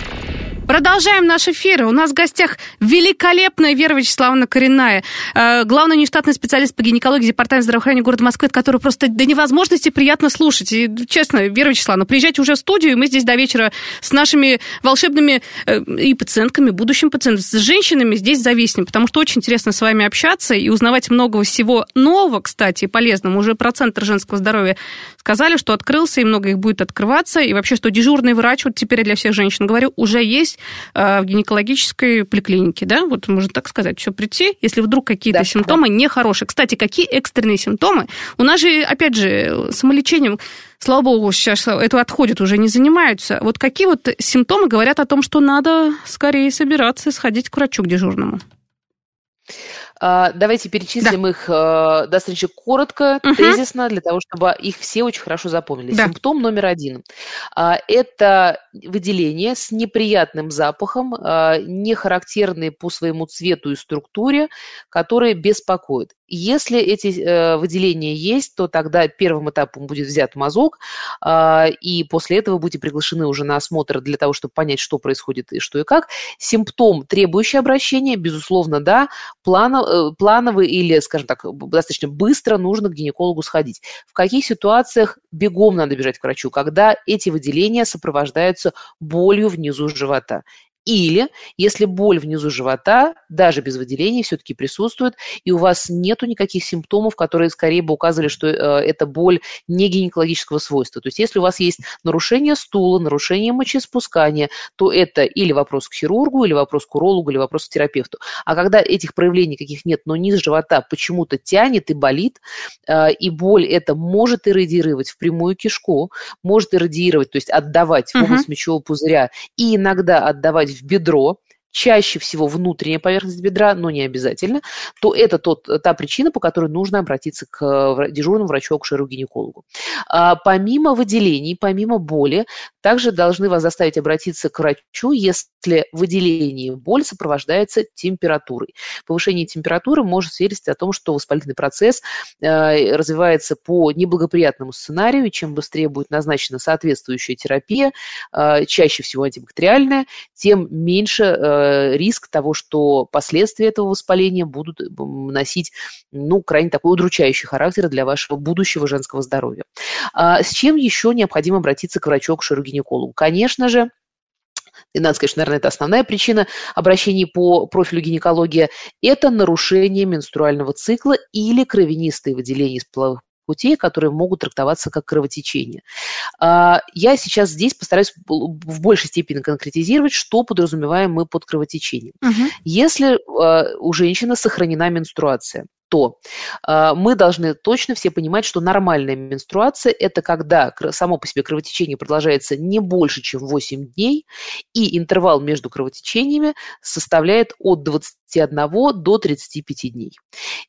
[0.71, 1.83] Продолжаем наш эфир.
[1.83, 5.03] У нас в гостях великолепная Вера Вячеславовна Коренная,
[5.35, 10.29] э, главный нештатный специалист по гинекологии Департамента здравоохранения города Москвы, который просто до невозможности приятно
[10.29, 10.71] слушать.
[10.71, 14.61] И, честно, Вера Вячеславовна, приезжайте уже в студию, и мы здесь до вечера с нашими
[14.81, 19.81] волшебными э, и пациентками, будущим пациентами, с женщинами здесь зависнем, потому что очень интересно с
[19.81, 23.37] вами общаться и узнавать много всего нового, кстати, полезного.
[23.37, 24.77] Уже про Центр женского здоровья
[25.17, 28.99] сказали, что открылся, и много их будет открываться, и вообще, что дежурный врач, вот теперь
[28.99, 30.59] я для всех женщин говорю, уже есть
[30.93, 35.87] в гинекологической поликлинике, да, вот можно так сказать, все прийти, если вдруг какие-то да, симптомы
[35.87, 35.95] да.
[35.95, 36.47] нехорошие.
[36.47, 38.07] Кстати, какие экстренные симптомы?
[38.37, 40.39] У нас же, опять же, самолечением
[40.79, 43.39] слава богу, сейчас это отходит, уже не занимаются.
[43.41, 47.83] Вот какие вот симптомы говорят о том, что надо скорее собираться и сходить к врачу,
[47.83, 48.39] к дежурному?
[50.03, 51.29] А, давайте перечислим да.
[51.29, 53.35] их э, достаточно коротко, угу.
[53.35, 55.93] тезисно, для того, чтобы их все очень хорошо запомнили.
[55.93, 56.05] Да.
[56.05, 57.03] Симптом номер один
[57.55, 64.47] а,– это выделение с неприятным запахом, а, не характерные по своему цвету и структуре,
[64.89, 66.13] которые беспокоят.
[66.33, 70.79] Если эти э, выделения есть, то тогда первым этапом будет взят мазок,
[71.23, 75.51] э, и после этого будете приглашены уже на осмотр для того, чтобы понять, что происходит
[75.51, 76.07] и что и как.
[76.37, 79.09] Симптом, требующий обращения, безусловно, да,
[79.43, 83.81] планов, э, плановый или, скажем так, достаточно быстро нужно к гинекологу сходить.
[84.07, 86.49] В каких ситуациях бегом надо бежать к врачу?
[86.49, 90.43] Когда эти выделения сопровождаются болью внизу живота.
[90.85, 95.13] Или, если боль внизу живота, даже без выделений, все-таки присутствует,
[95.43, 99.89] и у вас нету никаких симптомов, которые скорее бы указывали, что э, это боль не
[99.89, 101.01] гинекологического свойства.
[101.01, 105.93] То есть, если у вас есть нарушение стула, нарушение мочеиспускания, то это или вопрос к
[105.93, 108.17] хирургу, или вопрос к урологу, или вопрос к терапевту.
[108.45, 112.41] А когда этих проявлений каких нет, но низ живота почему-то тянет и болит,
[112.87, 116.11] э, и боль это может иррадировать в прямую кишку,
[116.43, 121.37] может иррадировать, то есть отдавать в область мочевого пузыря, и иногда отдавать в бедро,
[121.71, 124.61] чаще всего внутренняя поверхность бедра, но не обязательно,
[125.01, 129.63] то это тот, та причина, по которой нужно обратиться к э, дежурному врачу, акушеру-гинекологу.
[130.07, 132.45] А, помимо выделений, помимо боли,
[132.81, 138.73] также должны вас заставить обратиться к врачу, если выделение боль сопровождается температурой.
[139.05, 142.01] Повышение температуры может свидетельствовать о том, что воспалительный процесс
[142.41, 147.91] э, развивается по неблагоприятному сценарию, и чем быстрее будет назначена соответствующая терапия,
[148.33, 151.23] э, чаще всего антибактериальная, тем меньше
[151.95, 155.71] риск того, что последствия этого воспаления будут носить
[156.11, 159.63] ну, крайне такой удручающий характер для вашего будущего женского здоровья.
[160.13, 163.89] А с чем еще необходимо обратиться к врачу, к гинекологу Конечно же,
[164.93, 168.69] и надо сказать, что, наверное, это основная причина обращений по профилю гинекология,
[169.01, 173.21] это нарушение менструального цикла или кровянистые выделения из половых
[173.51, 175.81] путей, которые могут трактоваться как кровотечение.
[176.39, 182.13] А, я сейчас здесь постараюсь в большей степени конкретизировать, что подразумеваем мы под кровотечением.
[182.21, 182.49] Угу.
[182.63, 186.19] Если а, у женщины сохранена менструация, то
[186.65, 191.97] э, мы должны точно все понимать, что нормальная менструация– это когда само по себе кровотечение
[191.97, 194.25] продолжается не больше, чем 8 дней,
[194.73, 200.11] и интервал между кровотечениями составляет от 21 до 35 дней.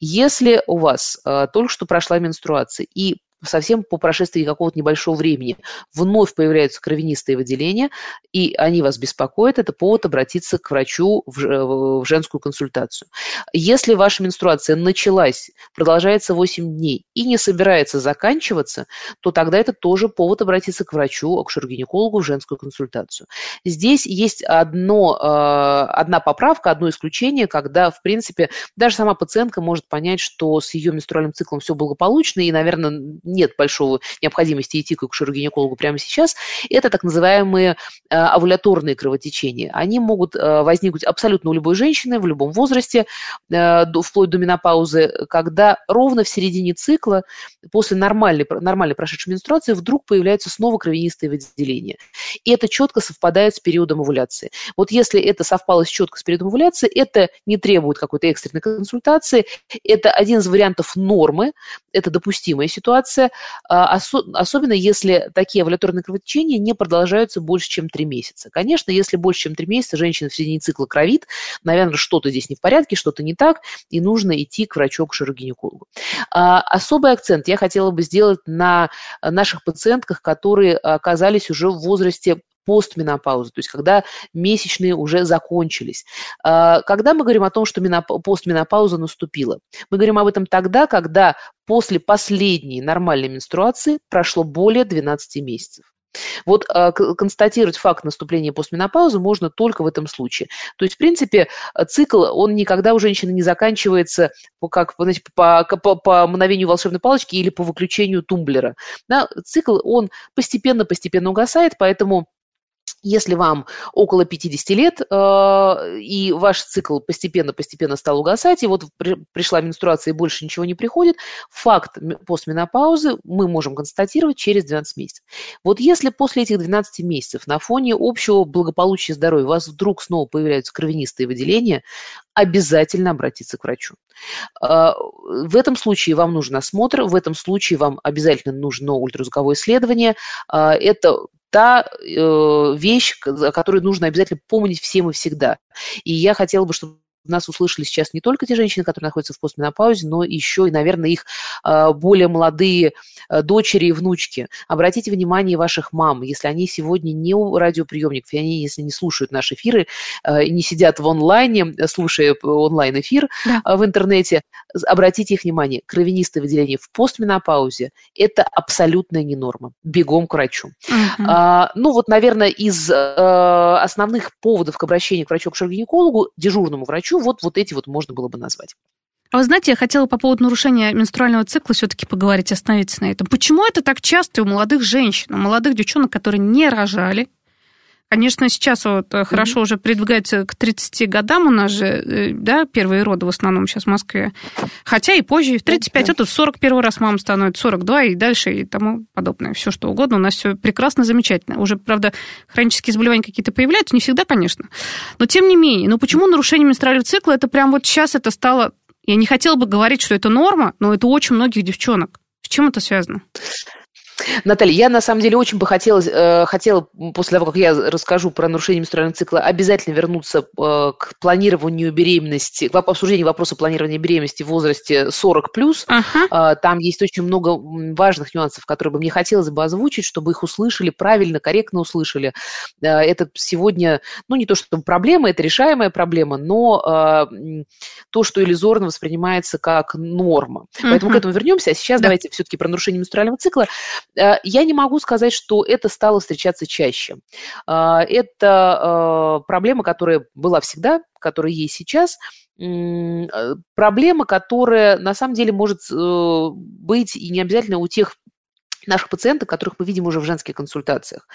[0.01, 5.57] Если у вас э, только что прошла менструация и совсем по прошествии какого-то небольшого времени
[5.95, 7.91] вновь появляются кровянистые выделения,
[8.33, 13.09] и они вас беспокоят, это повод обратиться к врачу в, в женскую консультацию.
[13.53, 18.87] Если ваша менструация началась, продолжается 8 дней и не собирается заканчиваться,
[19.21, 23.27] то тогда это тоже повод обратиться к врачу, акушеру-гинекологу в женскую консультацию.
[23.65, 29.89] Здесь есть одно, э, одна поправка, одно исключение, когда, в принципе, даже сама пациентка может
[29.89, 33.01] понять, что с ее менструальным циклом все благополучно, и, наверное,
[33.33, 36.37] нет большого необходимости идти к акушеру-гинекологу прямо сейчас,
[36.71, 37.77] это так называемые
[38.09, 39.71] овуляторные кровотечения.
[39.73, 43.07] Они могут возникнуть абсолютно у любой женщины в любом возрасте,
[43.49, 47.23] вплоть до менопаузы, когда ровно в середине цикла,
[47.71, 51.97] после нормальной, нормальной прошедшей менструации, вдруг появляются снова кровянистые выделения.
[52.45, 54.51] И это четко совпадает с периодом овуляции.
[54.77, 59.47] Вот если это совпало четко с периодом овуляции, это не требует какой-то экстренной консультации,
[59.85, 61.53] это один из вариантов нормы,
[61.93, 63.22] это допустимая ситуация,
[63.69, 63.99] а,
[64.35, 68.51] особенно если такие овуляторные кровотечения не продолжаются больше, чем 3 месяца.
[68.51, 71.27] Конечно, если больше, чем 3 месяца женщина в середине цикла кровит,
[71.65, 75.15] наверное, что-то здесь не в порядке, что-то не так, и нужно идти к врачу, к
[75.35, 75.87] гинекологу
[76.31, 78.91] а, Особый акцент я хотела бы сделать на
[79.23, 86.05] наших пациентках, которые оказались уже в возрасте постменопаузы, то есть когда месячные уже закончились.
[86.45, 87.83] А, когда мы говорим о том, что
[88.25, 89.59] постменопауза наступила?
[89.91, 95.85] Мы говорим об этом тогда, когда после последней нормальной менструации прошло более 12 месяцев.
[96.45, 100.49] Вот э, констатировать факт наступления постменопаузы можно только в этом случае.
[100.77, 101.49] То есть, в принципе,
[101.89, 104.31] цикл, он никогда у женщины не заканчивается
[104.71, 108.75] как, знаете, по, по, по мановению волшебной палочки или по выключению тумблера.
[109.09, 109.29] Да?
[109.45, 112.27] Цикл, он постепенно-постепенно угасает, поэтому
[113.03, 119.17] если вам около 50 лет, э, и ваш цикл постепенно-постепенно стал угасать, и вот при,
[119.33, 121.17] пришла менструация и больше ничего не приходит,
[121.51, 125.25] факт постменопаузы мы можем констатировать через 12 месяцев.
[125.65, 130.27] Вот если после этих 12 месяцев на фоне общего благополучия здоровья у вас вдруг снова
[130.27, 131.83] появляются кровянистые выделения,
[132.35, 133.95] обязательно обратиться к врачу.
[134.63, 140.15] Э, в этом случае вам нужен осмотр, в этом случае вам обязательно нужно ультразвуковое исследование.
[140.53, 141.17] Э, это
[141.53, 145.59] та э, вещь, о которой нужно обязательно помнить всем и всегда.
[146.03, 149.41] И я хотела бы, чтобы нас услышали сейчас не только те женщины, которые находятся в
[149.41, 151.27] постменопаузе, но еще и, наверное, их
[151.63, 152.93] а, более молодые
[153.29, 154.49] а, дочери и внучки.
[154.69, 159.33] Обратите внимание ваших мам, если они сегодня не у радиоприемников, и они, если не слушают
[159.33, 159.87] наши эфиры,
[160.23, 163.77] а, не сидят в онлайне, слушая онлайн-эфир да.
[163.77, 164.43] в интернете,
[164.87, 169.73] обратите их внимание, кровянистое выделение в постменопаузе– это абсолютная не норма.
[169.83, 170.69] Бегом к врачу.
[170.89, 171.27] Угу.
[171.29, 177.25] А, ну вот, наверное, из а, основных поводов к обращению к врачу-гинекологу, дежурному врачу, врачу,
[177.25, 178.75] вот, вот эти вот можно было бы назвать.
[179.31, 183.27] А вы знаете, я хотела по поводу нарушения менструального цикла все-таки поговорить, остановиться на этом.
[183.27, 187.29] Почему это так часто у молодых женщин, у молодых девчонок, которые не рожали,
[188.13, 189.25] Конечно, сейчас вот mm-hmm.
[189.25, 193.67] хорошо уже придвигается к 30 годам у нас же, э, да, первые роды в основном
[193.67, 194.33] сейчас в Москве.
[194.85, 196.13] Хотя и позже, в 35 mm-hmm.
[196.13, 199.55] это 41 раз мама становится, 42 и дальше и тому подобное.
[199.55, 200.17] Все что угодно.
[200.17, 201.59] У нас все прекрасно, замечательно.
[201.59, 202.13] Уже, правда,
[202.49, 204.67] хронические заболевания какие-то появляются, не всегда, конечно.
[205.19, 208.73] Но тем не менее, ну почему нарушение менструального цикла, это прям вот сейчас это стало...
[209.07, 212.21] Я не хотела бы говорить, что это норма, но это очень многих девчонок.
[212.43, 213.23] С чем это связано?
[214.45, 218.31] Наталья, я на самом деле очень бы хотела, э, хотела после того, как я расскажу
[218.31, 224.43] про нарушение менструального цикла, обязательно вернуться э, к планированию беременности, к обсуждению вопроса планирования беременности
[224.43, 225.85] в возрасте 40+.
[225.87, 226.53] Ага.
[226.53, 227.57] Э, там есть очень много
[227.95, 232.33] важных нюансов, которые бы мне хотелось бы озвучить, чтобы их услышали правильно, корректно услышали.
[232.81, 237.65] Э, это сегодня, ну не то чтобы проблема, это решаемая проблема, но э,
[238.11, 240.67] то, что иллюзорно воспринимается как норма.
[240.81, 241.15] Поэтому угу.
[241.15, 241.71] к этому вернемся.
[241.71, 242.05] А сейчас да.
[242.05, 243.67] давайте все-таки про нарушение менструального цикла.
[244.19, 247.17] Э, я не могу сказать, что это стало встречаться чаще.
[247.67, 252.19] Э, это э, проблема, которая была всегда, которая есть сейчас,
[253.75, 258.17] проблема, которая на самом деле может быть и не обязательно у тех
[258.87, 261.29] наших пациенток, которых мы видим уже в женских консультациях.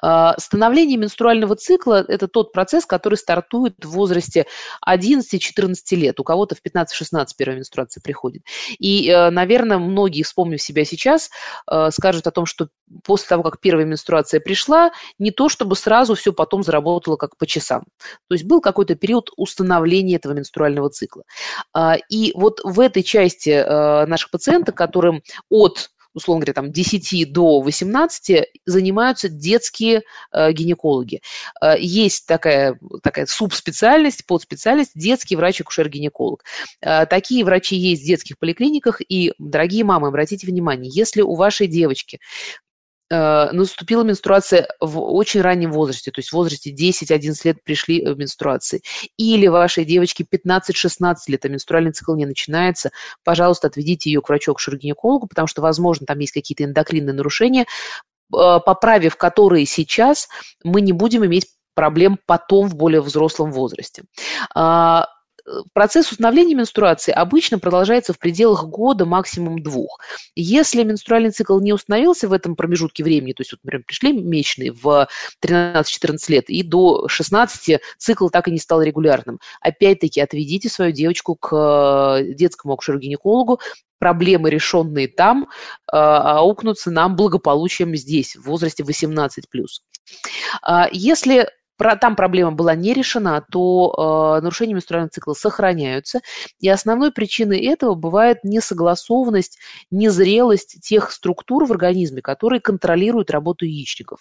[0.00, 4.46] А, становление менструального цикла– это тот процесс, который стартует в возрасте
[4.86, 6.20] 11-14 лет.
[6.20, 8.42] У кого-то в 15-16 первая менструация приходит.
[8.78, 11.30] И, э, наверное, многие, вспомнив себя сейчас,
[11.70, 12.68] э, скажут о том, что
[13.04, 17.46] после того, как первая менструация пришла, не то чтобы сразу все потом заработало как по
[17.46, 17.84] часам.
[18.28, 21.22] То есть был какой-то период установления этого менструального цикла.
[21.72, 27.32] А, и вот в этой части э, наших пациенток, которым от условно говоря, там 10
[27.32, 31.22] до 18 занимаются детские э, гинекологи.
[31.60, 36.44] Э, есть такая, такая субспециальность, подспециальность детский врач-акушер-гинеколог.
[36.80, 41.66] Э, такие врачи есть в детских поликлиниках, и, дорогие мамы, обратите внимание, если у вашей
[41.66, 42.20] девочки
[43.12, 48.82] наступила менструация в очень раннем возрасте, то есть в возрасте 10-11 лет пришли в менструации,
[49.16, 52.90] или вашей девочке 15-16 лет, а менструальный цикл не начинается,
[53.24, 57.62] пожалуйста, отведите ее к врачу, к гинекологу потому что, возможно, там есть какие-то эндокринные нарушения,
[57.62, 57.66] э,
[58.64, 60.28] поправив которые сейчас,
[60.64, 64.04] мы не будем иметь проблем потом в более взрослом возрасте.
[65.46, 70.00] А, процесс установления менструации обычно продолжается в пределах года, максимум двух.
[70.34, 74.72] Если менструальный цикл не установился в этом промежутке времени, то есть, вот, например, пришли месячные
[74.72, 75.08] в
[75.44, 81.34] 13-14 лет, и до 16 цикл так и не стал регулярным, опять-таки отведите свою девочку
[81.36, 83.60] к детскому акушеру-гинекологу,
[83.98, 85.48] проблемы, решенные там,
[85.86, 89.28] а, аукнутся нам благополучием здесь, в возрасте 18+.
[90.60, 90.88] А,
[92.00, 96.20] там проблема была не решена, то э, нарушения менструального цикла сохраняются.
[96.60, 99.58] И основной причиной этого бывает несогласованность,
[99.90, 104.20] незрелость тех структур в организме, которые контролируют работу яичников.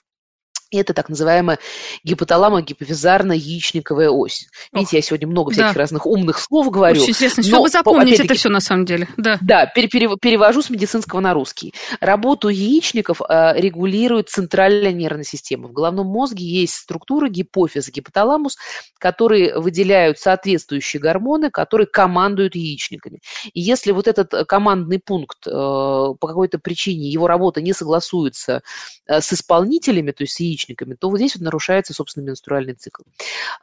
[0.72, 1.60] Это так называемая
[2.06, 4.48] гипоталамо-гипофизарно-яичниковая ось.
[4.74, 5.80] Видите, я сегодня много всяких да.
[5.80, 7.02] разных умных слов говорю.
[7.02, 9.08] Очень интересно, чтобы запомнить это все на самом деле.
[9.18, 11.74] Да, да пере перевожу с медицинского на русский.
[12.00, 15.68] Работу яичников э, регулирует центральная нервная система.
[15.68, 18.58] В головном мозге есть структура гипофиз, гипоталамус,
[18.98, 23.20] которые выделяют соответствующие гормоны, которые командуют яичниками.
[23.54, 28.62] И если вот этот командный пункт э, по какой-то причине, его работа не согласуется
[29.08, 32.74] э, с исполнителями, то есть с яичниками, яичниками, то вот здесь вот нарушается, собственно, менструальный
[32.74, 33.04] цикл.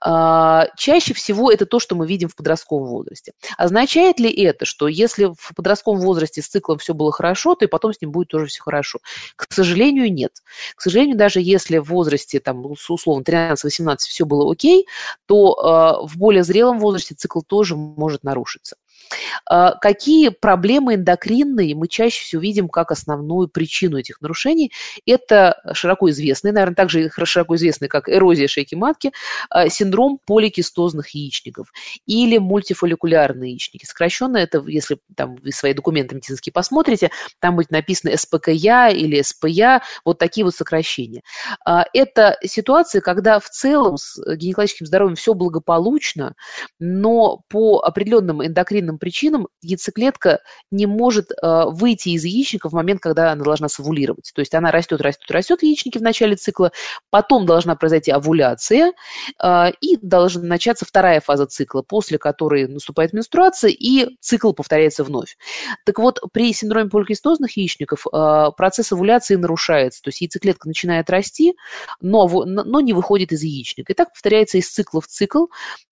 [0.01, 3.33] А, чаще всего это то, что мы видим в подростковом возрасте.
[3.57, 7.69] Означает ли это, что если в подростковом возрасте с циклом все было хорошо, то и
[7.69, 9.01] потом с ним будет тоже все хорошо?
[9.37, 10.33] К сожалению, нет.
[10.75, 14.87] К сожалению, даже если в возрасте, там, условно, 13-18 все было окей,
[15.27, 18.77] то э, в более зрелом возрасте цикл тоже может нарушиться.
[19.47, 24.73] А, какие проблемы эндокринные мы чаще всего видим как основную причину этих нарушений?
[25.07, 29.13] Это широко известный, наверное, также широко известный, как эрозия шейки матки,
[29.51, 31.73] а, синдром поликистозных яичников
[32.07, 33.85] или мультифолликулярные яичники.
[33.85, 39.83] Сокращенно это, если там вы свои документы медицинские посмотрите, там будет написано СПКЯ или СПЯ,
[40.05, 41.23] вот такие вот сокращения.
[41.65, 46.35] А, это ситуация, когда в целом с гинекологическим здоровьем все благополучно,
[46.79, 50.41] но по определенным эндокринным причинам яйцеклетка
[50.71, 54.33] не может э, выйти из яичника в момент, когда она должна совулировать.
[54.35, 56.73] То есть она растет, растет, растет в яичнике в начале цикла,
[57.11, 58.93] потом должна произойти овуляция,
[59.43, 65.37] э, и должна начаться вторая фаза цикла, после которой наступает менструация, и цикл повторяется вновь.
[65.85, 71.55] Так вот, при синдроме поликистозных яичников э, процесс овуляции нарушается, то есть яйцеклетка начинает расти,
[72.01, 73.93] но, но не выходит из яичника.
[73.93, 75.47] И так повторяется из цикла в цикл,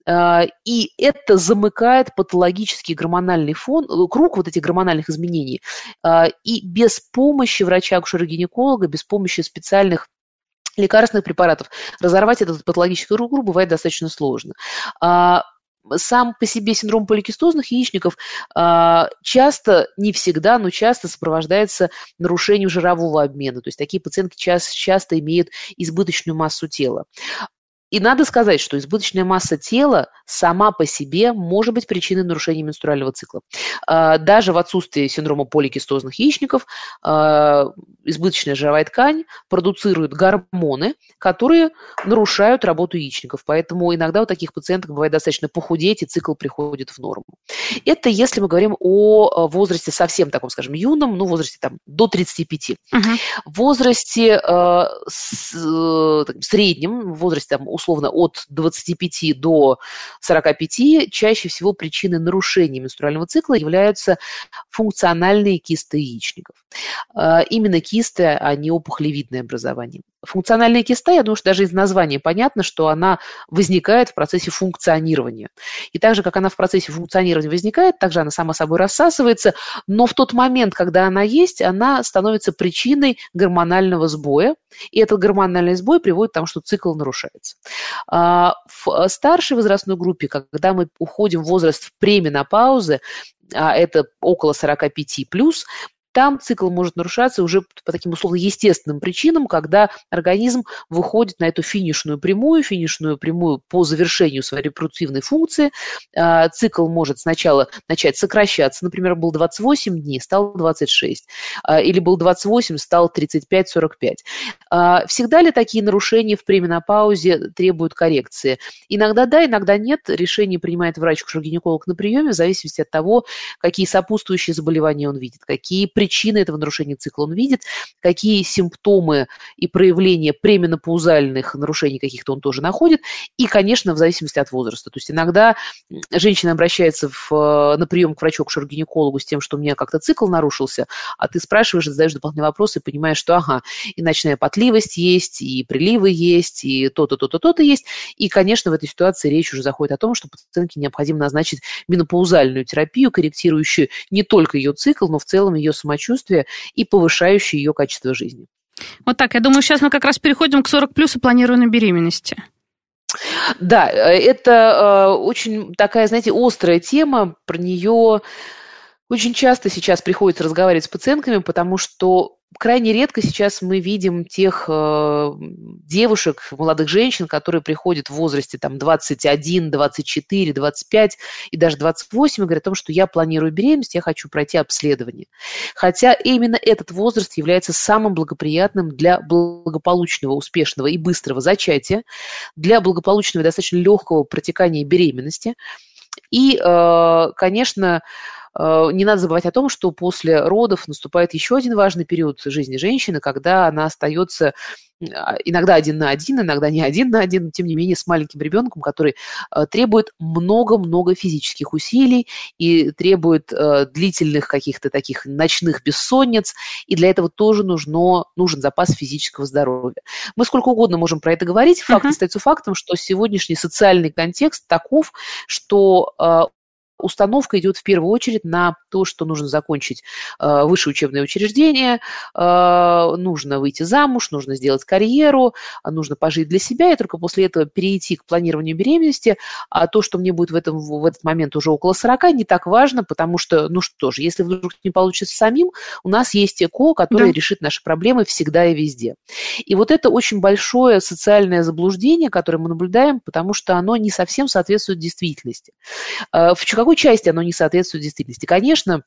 [0.06, 5.62] э, и это замыкает патологический гормональный фон, э, круг вот этих гормональных изменений.
[6.02, 10.08] А, и без помощи врача-акушера-гинеколога, без помощи специальных
[10.76, 11.70] лекарственных препаратов
[12.00, 14.52] разорвать этот патологический круг бывает достаточно сложно
[15.00, 15.42] а,
[15.94, 18.16] сам по себе синдром поликистозных яичников
[18.54, 23.60] а, часто, не всегда, но часто сопровождается нарушением жирового обмена.
[23.60, 27.04] То есть такие пациентки часто имеют избыточную массу тела.
[27.90, 33.12] И надо сказать, что избыточная масса тела сама по себе может быть причиной нарушения менструального
[33.12, 33.40] цикла.
[33.86, 36.66] А, даже в отсутствии синдрома поликистозных яичников
[37.02, 37.70] а,
[38.04, 41.70] избыточная жировая ткань продуцирует гормоны, которые
[42.04, 43.44] нарушают работу яичников.
[43.44, 47.24] Поэтому иногда у таких пациенток бывает достаточно похудеть, и цикл приходит в норму.
[47.84, 52.76] Это если мы говорим о возрасте совсем таком, скажем, юном, ну, возрасте там до 35.
[52.92, 53.00] Угу.
[53.46, 59.78] В возрасте э, с, э, среднем, в возрасте там, условно от 25 до
[60.20, 64.18] 45, чаще всего причиной нарушения менструального цикла являются
[64.70, 66.56] функциональные кисты яичников.
[67.14, 70.02] А, именно кисты, а не опухолевидное образование.
[70.24, 75.48] Функциональная киста, я думаю, что даже из названия понятно, что она возникает в процессе функционирования.
[75.92, 79.54] И так же, как она в процессе функционирования возникает, так же она сама собой рассасывается,
[79.86, 84.56] но в тот момент, когда она есть, она становится причиной гормонального сбоя,
[84.90, 87.56] и этот гормональный сбой приводит к тому, что цикл нарушается.
[88.08, 93.00] А, в старшей возрастной группе, когда мы уходим в возраст пременопаузы,
[93.54, 95.64] а это около 45 плюс,
[96.16, 101.60] там цикл может нарушаться уже по таким условно естественным причинам, когда организм выходит на эту
[101.60, 105.72] финишную прямую, финишную прямую по завершению своей репродуктивной функции.
[106.16, 111.28] А, цикл может сначала начать сокращаться, например, был 28 дней, стал 26,
[111.64, 114.14] а, или был 28, стал 35-45.
[114.70, 118.58] А, всегда ли такие нарушения в пременопаузе требуют коррекции?
[118.88, 120.00] Иногда да, иногда нет.
[120.08, 123.26] Решение принимает врач-гинеколог на приеме в зависимости от того,
[123.60, 127.62] какие сопутствующие заболевания он видит, какие причины причины этого нарушения цикла он видит,
[128.00, 129.26] какие симптомы
[129.56, 133.00] и проявления пременопаузальных нарушений каких-то он тоже находит,
[133.36, 134.88] и, конечно, в зависимости от возраста.
[134.90, 135.56] То есть иногда
[136.12, 139.98] женщина обращается в, на прием к врачу, к гинекологу с тем, что у меня как-то
[139.98, 140.86] цикл нарушился,
[141.18, 143.62] а ты спрашиваешь, задаешь дополнительные вопросы и понимаешь, что ага,
[143.96, 147.86] и ночная потливость есть, и приливы есть, и то-то, то-то, то-то есть.
[148.16, 152.64] И, конечно, в этой ситуации речь уже заходит о том, что пациентке необходимо назначить менопаузальную
[152.64, 155.95] терапию, корректирующую не только ее цикл, но в целом ее самочувствие
[156.74, 158.46] и повышающую ее качество жизни.
[159.04, 162.36] Вот так, я думаю, сейчас мы как раз переходим к 40 плюс и планированной беременности.
[163.60, 167.36] Да, э, это э, очень такая, знаете, острая тема.
[167.46, 168.20] Про нее
[169.08, 174.64] очень часто сейчас приходится разговаривать с пациентками, потому что крайне редко сейчас мы видим тех
[174.68, 181.18] э, девушек, молодых женщин, которые приходят в возрасте там, 21, 24, 25
[181.50, 185.26] и даже 28 и говорят о том, что я планирую беременность, я хочу пройти обследование.
[185.74, 192.02] Хотя именно этот возраст является самым благоприятным для благополучного, успешного и быстрого зачатия,
[192.56, 195.54] для благополучного и достаточно легкого протекания беременности.
[196.30, 198.02] И, э, конечно,
[198.58, 203.20] не надо забывать о том, что после родов наступает еще один важный период жизни женщины,
[203.20, 204.54] когда она остается
[205.02, 208.06] а, иногда один на один, иногда не один на один, но тем не менее с
[208.06, 209.14] маленьким ребенком, который
[209.54, 212.26] э, требует много-много физических усилий
[212.56, 216.54] и требует э, длительных каких-то таких ночных бессонниц,
[216.86, 220.00] и для этого тоже нужно, нужен запас физического здоровья.
[220.34, 222.10] Мы сколько угодно можем про это говорить, факт uh-huh.
[222.10, 225.12] остается фактом, что сегодняшний социальный контекст таков,
[225.46, 226.14] что
[226.98, 230.02] установка идет в первую очередь на то, что нужно закончить
[230.38, 232.00] э, высшее учебное учреждение,
[232.34, 237.66] э, нужно выйти замуж, нужно сделать карьеру, нужно пожить для себя, и только после этого
[237.66, 239.36] перейти к планированию беременности.
[239.70, 242.66] А то, что мне будет в, этом, в этот момент уже около 40, не так
[242.66, 245.70] важно, потому что, ну что же, если вдруг не получится самим,
[246.02, 247.32] у нас есть ЭКО, которое да.
[247.32, 249.14] решит наши проблемы всегда и везде.
[249.64, 254.48] И вот это очень большое социальное заблуждение, которое мы наблюдаем, потому что оно не совсем
[254.48, 255.72] соответствует действительности.
[256.32, 258.46] Э, в какой части оно не соответствует действительности?
[258.46, 259.02] Конечно,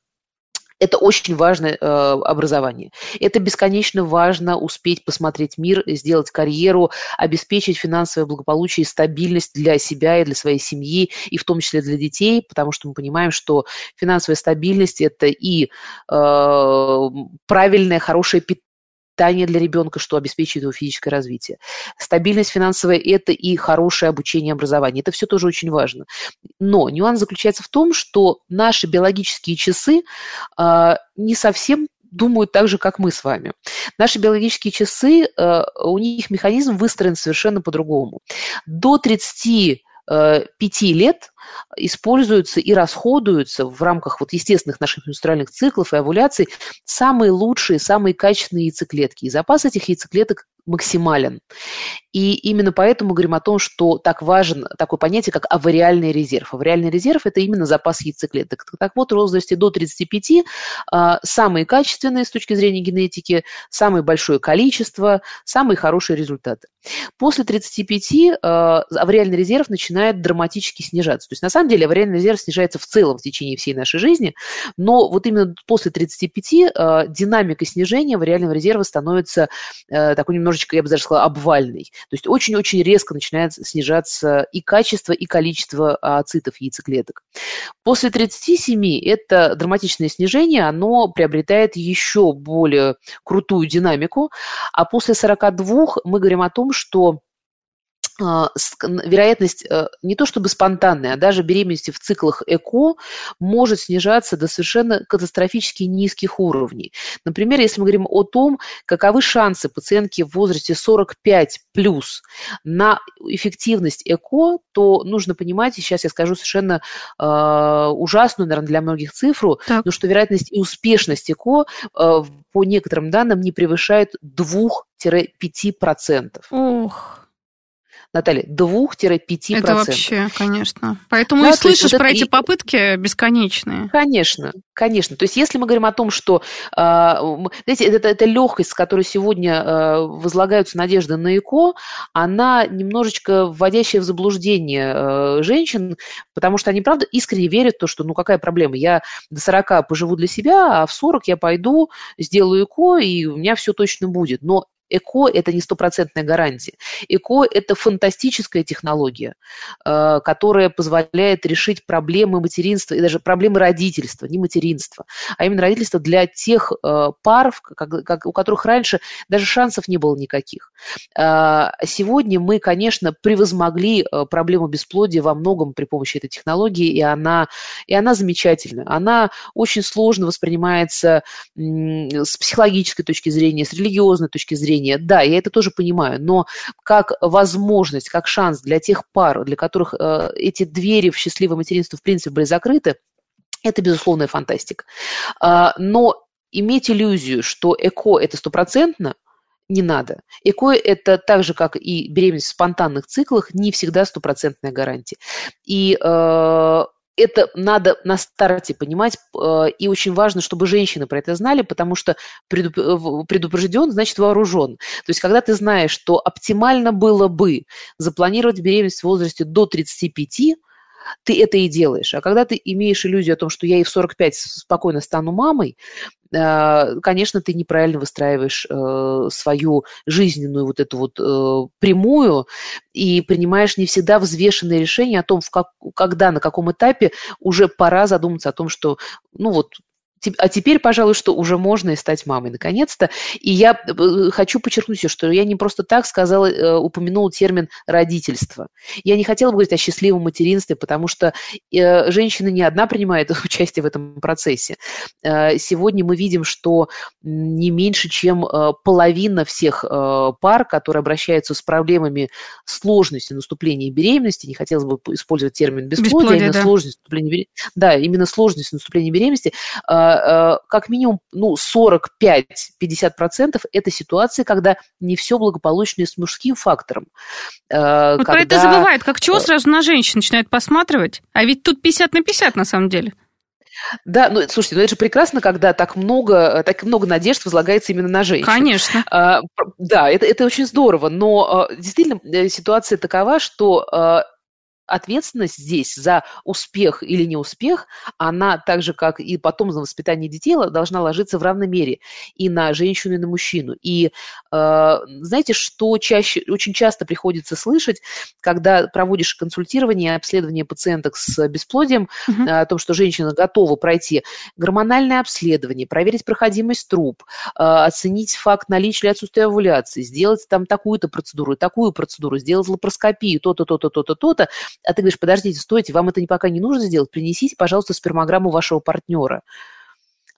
[0.80, 2.92] это очень важное э, образование.
[3.22, 10.20] Это бесконечно важно успеть посмотреть мир, сделать карьеру, обеспечить финансовое благополучие и стабильность для себя
[10.20, 13.64] и для своей семьи, и в том числе для детей, потому что мы понимаем, что
[13.96, 15.70] финансовая стабильность– это и
[16.12, 17.08] э,
[17.48, 18.69] правильное, хорошее питание,
[19.20, 21.58] питание для ребенка, что обеспечивает его физическое развитие.
[21.98, 25.02] Стабильность финансовая– это и хорошее обучение, образование.
[25.02, 26.06] Это все тоже очень важно.
[26.58, 30.04] Но нюанс заключается в том, что наши биологические часы
[30.58, 33.52] э, не совсем думают так же, как мы с вами.
[33.98, 38.22] Наши биологические часы, э, у них механизм выстроен совершенно по-другому.
[38.66, 39.84] До 30
[40.58, 41.32] пяти лет
[41.78, 46.48] используются и расходуются в рамках вот естественных наших менструальных циклов и овуляций
[46.84, 49.26] самые лучшие, самые качественные яйцеклетки.
[49.26, 51.40] И запас этих яйцеклеток максимален.
[52.12, 56.54] И именно поэтому говорим о том, что так важен такое понятие, как авариальный резерв.
[56.54, 58.66] Авариальный резерв– это именно запас яйцеклеток.
[58.80, 60.44] Так вот, в возрасте до 35
[60.92, 66.68] а, самые качественные с точки зрения генетики, самое большое количество, самые хорошие результаты.
[67.20, 71.30] После 35 а, авариальный резерв начинает драматически снижаться.
[71.30, 74.34] То есть, на самом деле, авариальный резерв снижается в целом в течение всей нашей жизни,
[74.78, 79.48] но вот именно после 35 а, динамика снижения авариального резерва становится
[79.90, 81.92] такой немножечко, я бы даже сказала, обвальной.
[82.10, 87.24] То есть очень-очень резко начинает снижаться и качество, и количество ацитов яйцеклеток.
[87.84, 94.32] После 37 это драматичное снижение, оно приобретает еще более крутую динамику,
[94.74, 97.20] а после 42 мы говорим о том, что
[98.20, 102.96] вероятность э, не то чтобы спонтанная, а даже беременности в циклах ЭКО
[103.40, 106.94] может снижаться до совершенно катастрофически низких уровней.
[107.26, 112.22] Например, если мы говорим о том, каковы шансы пациентки в возрасте 45 плюс
[112.64, 116.82] на эффективность ЭКО, то нужно понимать, и сейчас я скажу совершенно
[117.18, 119.86] э, ужасную, наверное, для многих цифру, так.
[119.86, 121.66] но что вероятность и успешность ЭКО
[121.98, 126.42] э, по некоторым данным не превышает 2-5%.
[126.52, 127.19] Ох.
[128.12, 129.56] Наталья, 2-5%.
[129.56, 130.98] Это вообще, конечно.
[131.10, 133.88] Поэтому да, и слышишь вот про эти попытки бесконечные.
[133.90, 135.16] Конечно, конечно.
[135.16, 136.42] То есть если мы говорим о том, что,
[136.76, 137.22] а,
[137.66, 141.74] знаете, это, это легкость, с которой сегодня а, возлагаются надежды на ЭКО,
[142.12, 145.96] она немножечко вводящая в заблуждение а, женщин,
[146.34, 149.88] потому что они, правда, искренне верят в то, что, ну, какая проблема, я до 40
[149.88, 154.08] поживу для себя, а в 40 я пойду, сделаю ЭКО, и у меня все точно
[154.08, 154.42] будет.
[154.42, 156.74] Но ЭКО– это не стопроцентная гарантия.
[157.08, 159.36] ЭКО– это фантастическая технология,
[159.86, 165.06] э, которая позволяет решить проблемы материнства и даже проблемы родительства, не материнства,
[165.38, 167.54] а именно родительства для тех э, пар,
[168.26, 170.72] у которых раньше даже шансов не было никаких.
[171.18, 177.48] Э, сегодня мы, конечно, превозмогли проблему бесплодия во многом при помощи этой технологии, и она,
[177.88, 178.84] и она замечательна.
[178.86, 181.24] Она очень сложно воспринимается
[181.56, 184.79] с психологической точки зрения, с религиозной точки зрения.
[185.00, 186.46] Да, я это тоже понимаю, но
[186.84, 191.98] как возможность, как шанс для тех пар, для которых э, эти двери в счастливое материнство
[191.98, 192.96] в принципе были закрыты,
[193.64, 194.86] это безусловная фантастика.
[195.44, 199.16] Э, но иметь иллюзию, что ЭКО– это стопроцентно,
[199.68, 200.22] не надо.
[200.44, 205.18] ЭКО– это так же, как и беременность в спонтанных циклах, не всегда стопроцентная гарантия.
[205.64, 206.84] И э,
[207.20, 211.96] это надо на старте понимать, э, и очень важно, чтобы женщины про это знали, потому
[211.96, 212.16] что
[212.48, 214.78] предупрежден, значит вооружен.
[214.78, 217.64] То есть, когда ты знаешь, что оптимально было бы
[217.98, 220.56] запланировать беременность в возрасте до 35,
[221.24, 222.14] ты это и делаешь.
[222.14, 225.78] А когда ты имеешь иллюзию о том, что я и в 45 спокойно стану мамой,
[225.78, 232.48] э, конечно, ты неправильно выстраиваешь э, свою жизненную вот эту вот э, прямую
[232.94, 237.68] и принимаешь не всегда взвешенные решения о том, в как, когда, на каком этапе уже
[237.68, 238.98] пора задуматься о том, что,
[239.34, 239.74] ну вот,
[240.38, 243.10] а теперь, пожалуй, что уже можно и стать мамой, наконец-то.
[243.40, 248.68] И я э, хочу подчеркнуть, что я не просто так сказала, э, упомянула термин родительство.
[249.04, 251.34] Я не хотела бы говорить о счастливом материнстве, потому что
[251.72, 254.76] э, женщина не одна принимает участие в этом процессе.
[255.24, 256.90] Сегодня мы видим, что
[257.22, 258.46] не меньше, чем
[258.84, 259.86] половина всех
[260.42, 262.30] пар, которые обращаются с проблемами
[262.66, 266.62] сложности наступления беременности, не хотелось бы использовать термин бесплодие, бесплодие именно да.
[266.62, 269.54] сложность наступления беременности, да, именно сложность наступления беременности,
[270.68, 277.08] как минимум ну, 45-50% это ситуации, когда не все благополучно с мужским фактором.
[277.70, 278.34] Э, вот когда...
[278.34, 279.04] про это забывают.
[279.04, 281.22] Как чего э, сразу на женщин начинают посматривать?
[281.34, 283.14] А ведь тут 50 на 50 на самом деле.
[284.04, 288.10] Да, ну слушайте, ну это же прекрасно, когда так много, так много надежд возлагается именно
[288.10, 288.46] на женщин.
[288.46, 289.06] Конечно.
[289.10, 289.42] А,
[289.78, 294.26] да, это, это очень здорово, но действительно ситуация такова, что
[294.90, 297.88] ответственность здесь за успех или неуспех,
[298.18, 302.00] она так же, как и потом за воспитание детей, должна ложиться в равной мере
[302.36, 303.76] и на женщину, и на мужчину.
[303.82, 304.12] И
[304.52, 308.02] э, знаете, что чаще, очень часто приходится слышать,
[308.42, 312.44] когда проводишь консультирование, обследование пациенток с бесплодием, угу.
[312.48, 314.24] о том, что женщина готова пройти
[314.58, 317.24] гормональное обследование, проверить проходимость труб,
[317.58, 323.40] э, оценить факт наличия или отсутствия овуляции, сделать там такую-то процедуру, такую процедуру, сделать лапароскопию,
[323.40, 324.48] то-то, то-то, то-то, то-то,
[324.86, 328.80] а ты говоришь, подождите, стойте, вам это пока не нужно сделать, принесите, пожалуйста, спермограмму вашего
[328.80, 329.44] партнера.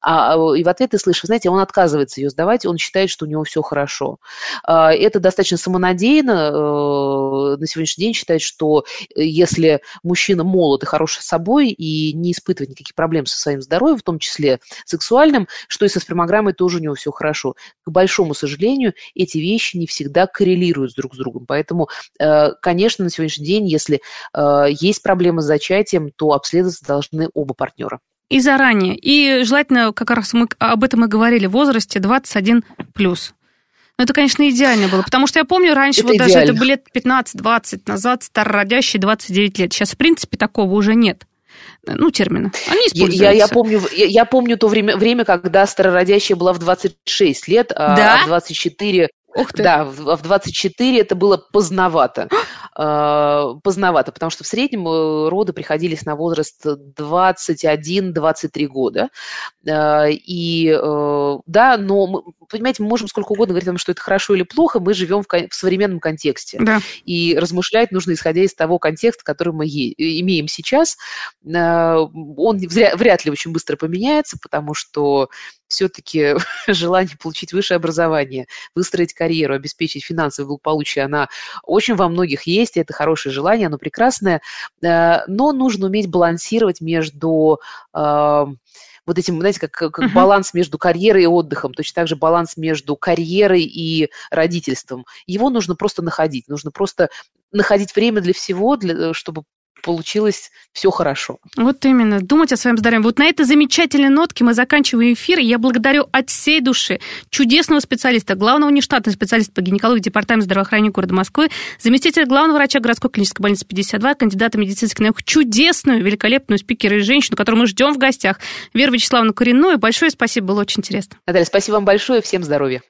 [0.02, 3.26] А, а, и в ответ ты слышишь, знаете, он отказывается ее сдавать, он считает, что
[3.26, 4.18] у него все хорошо.
[4.64, 6.52] А, это достаточно самонадеянно.
[6.52, 8.84] Э, на сегодняшний день считать, что
[9.16, 13.98] э, если мужчина молод и хорош собой и не испытывает никаких проблем со своим здоровьем,
[13.98, 17.56] в том числе сексуальным, что и со спермограммой тоже у него все хорошо.
[17.86, 21.46] К большому сожалению, эти вещи не всегда коррелируют друг с другом.
[21.46, 21.90] Поэтому,
[22.20, 24.02] э, конечно, на сегодняшний день, если
[24.70, 28.00] есть проблемы с зачатием, то обследоваться должны оба партнера
[28.32, 28.96] и заранее.
[28.96, 32.64] И желательно, как раз мы об этом и говорили, в возрасте 21
[32.94, 33.34] плюс.
[33.98, 36.34] Но это, конечно, идеально было, потому что я помню раньше, это вот идеально.
[36.34, 39.74] даже это было лет 15-20 назад, старородящие 29 лет.
[39.74, 41.26] Сейчас, в принципе, такого уже нет
[41.86, 42.52] ну, термина.
[42.68, 43.24] Они используются.
[43.24, 47.72] Я, я, помню, я, я помню то время, время, когда старородящая была в 26 лет,
[47.76, 48.20] а да?
[48.22, 49.64] а в 24 Ух ты.
[49.64, 52.28] Да, в, в 24 это было поздновато.
[52.78, 59.10] э, поздновато, потому что в среднем э, роды приходились на возраст 21-23 года.
[59.66, 64.02] Э, и э, да, но, понимаете, мы можем сколько угодно говорить о том, что это
[64.02, 66.58] хорошо или плохо, мы живем в, в современном контексте.
[66.60, 66.80] Да.
[67.06, 70.98] И размышлять нужно исходя из того контекста, который мы имеем сейчас.
[71.46, 75.30] Э, он вряд ли очень быстро поменяется, потому что
[75.68, 76.36] все-таки
[76.68, 78.46] желание получить высшее образование,
[78.76, 81.30] выстроить карьеру, обеспечить финансовое благополучие, она
[81.64, 84.42] очень во многих есть, и это хорошее желание, оно прекрасное,
[84.84, 87.60] э, но нужно уметь балансировать между
[87.94, 88.46] э,
[89.06, 90.14] вот этим, знаете, как, как uh-huh.
[90.14, 95.06] баланс между карьерой и отдыхом, точно так же баланс между карьерой и родительством.
[95.26, 97.10] Его нужно просто находить, нужно просто
[97.52, 99.44] находить время для всего, для, чтобы
[99.82, 101.40] получилось все хорошо.
[101.58, 103.04] Вот именно, думать о своем здоровье.
[103.04, 105.40] Вот на этой замечательной нотке мы заканчиваем эфир.
[105.40, 111.14] Я благодарю от всей души чудесного специалиста, главного нештатного специалиста по гинекологии Департамента здравоохранения города
[111.14, 117.00] Москвы, заместителя главного врача городской клинической больницы 52, кандидата медицинских наук, чудесную, великолепную спикера и
[117.00, 118.40] женщину, которую мы ждем в гостях,
[118.74, 119.78] Веру Вячеславовну Коренную.
[119.78, 121.18] Большое спасибо, было очень интересно.
[121.28, 122.82] Наталья, спасибо вам большое, всем здоровья.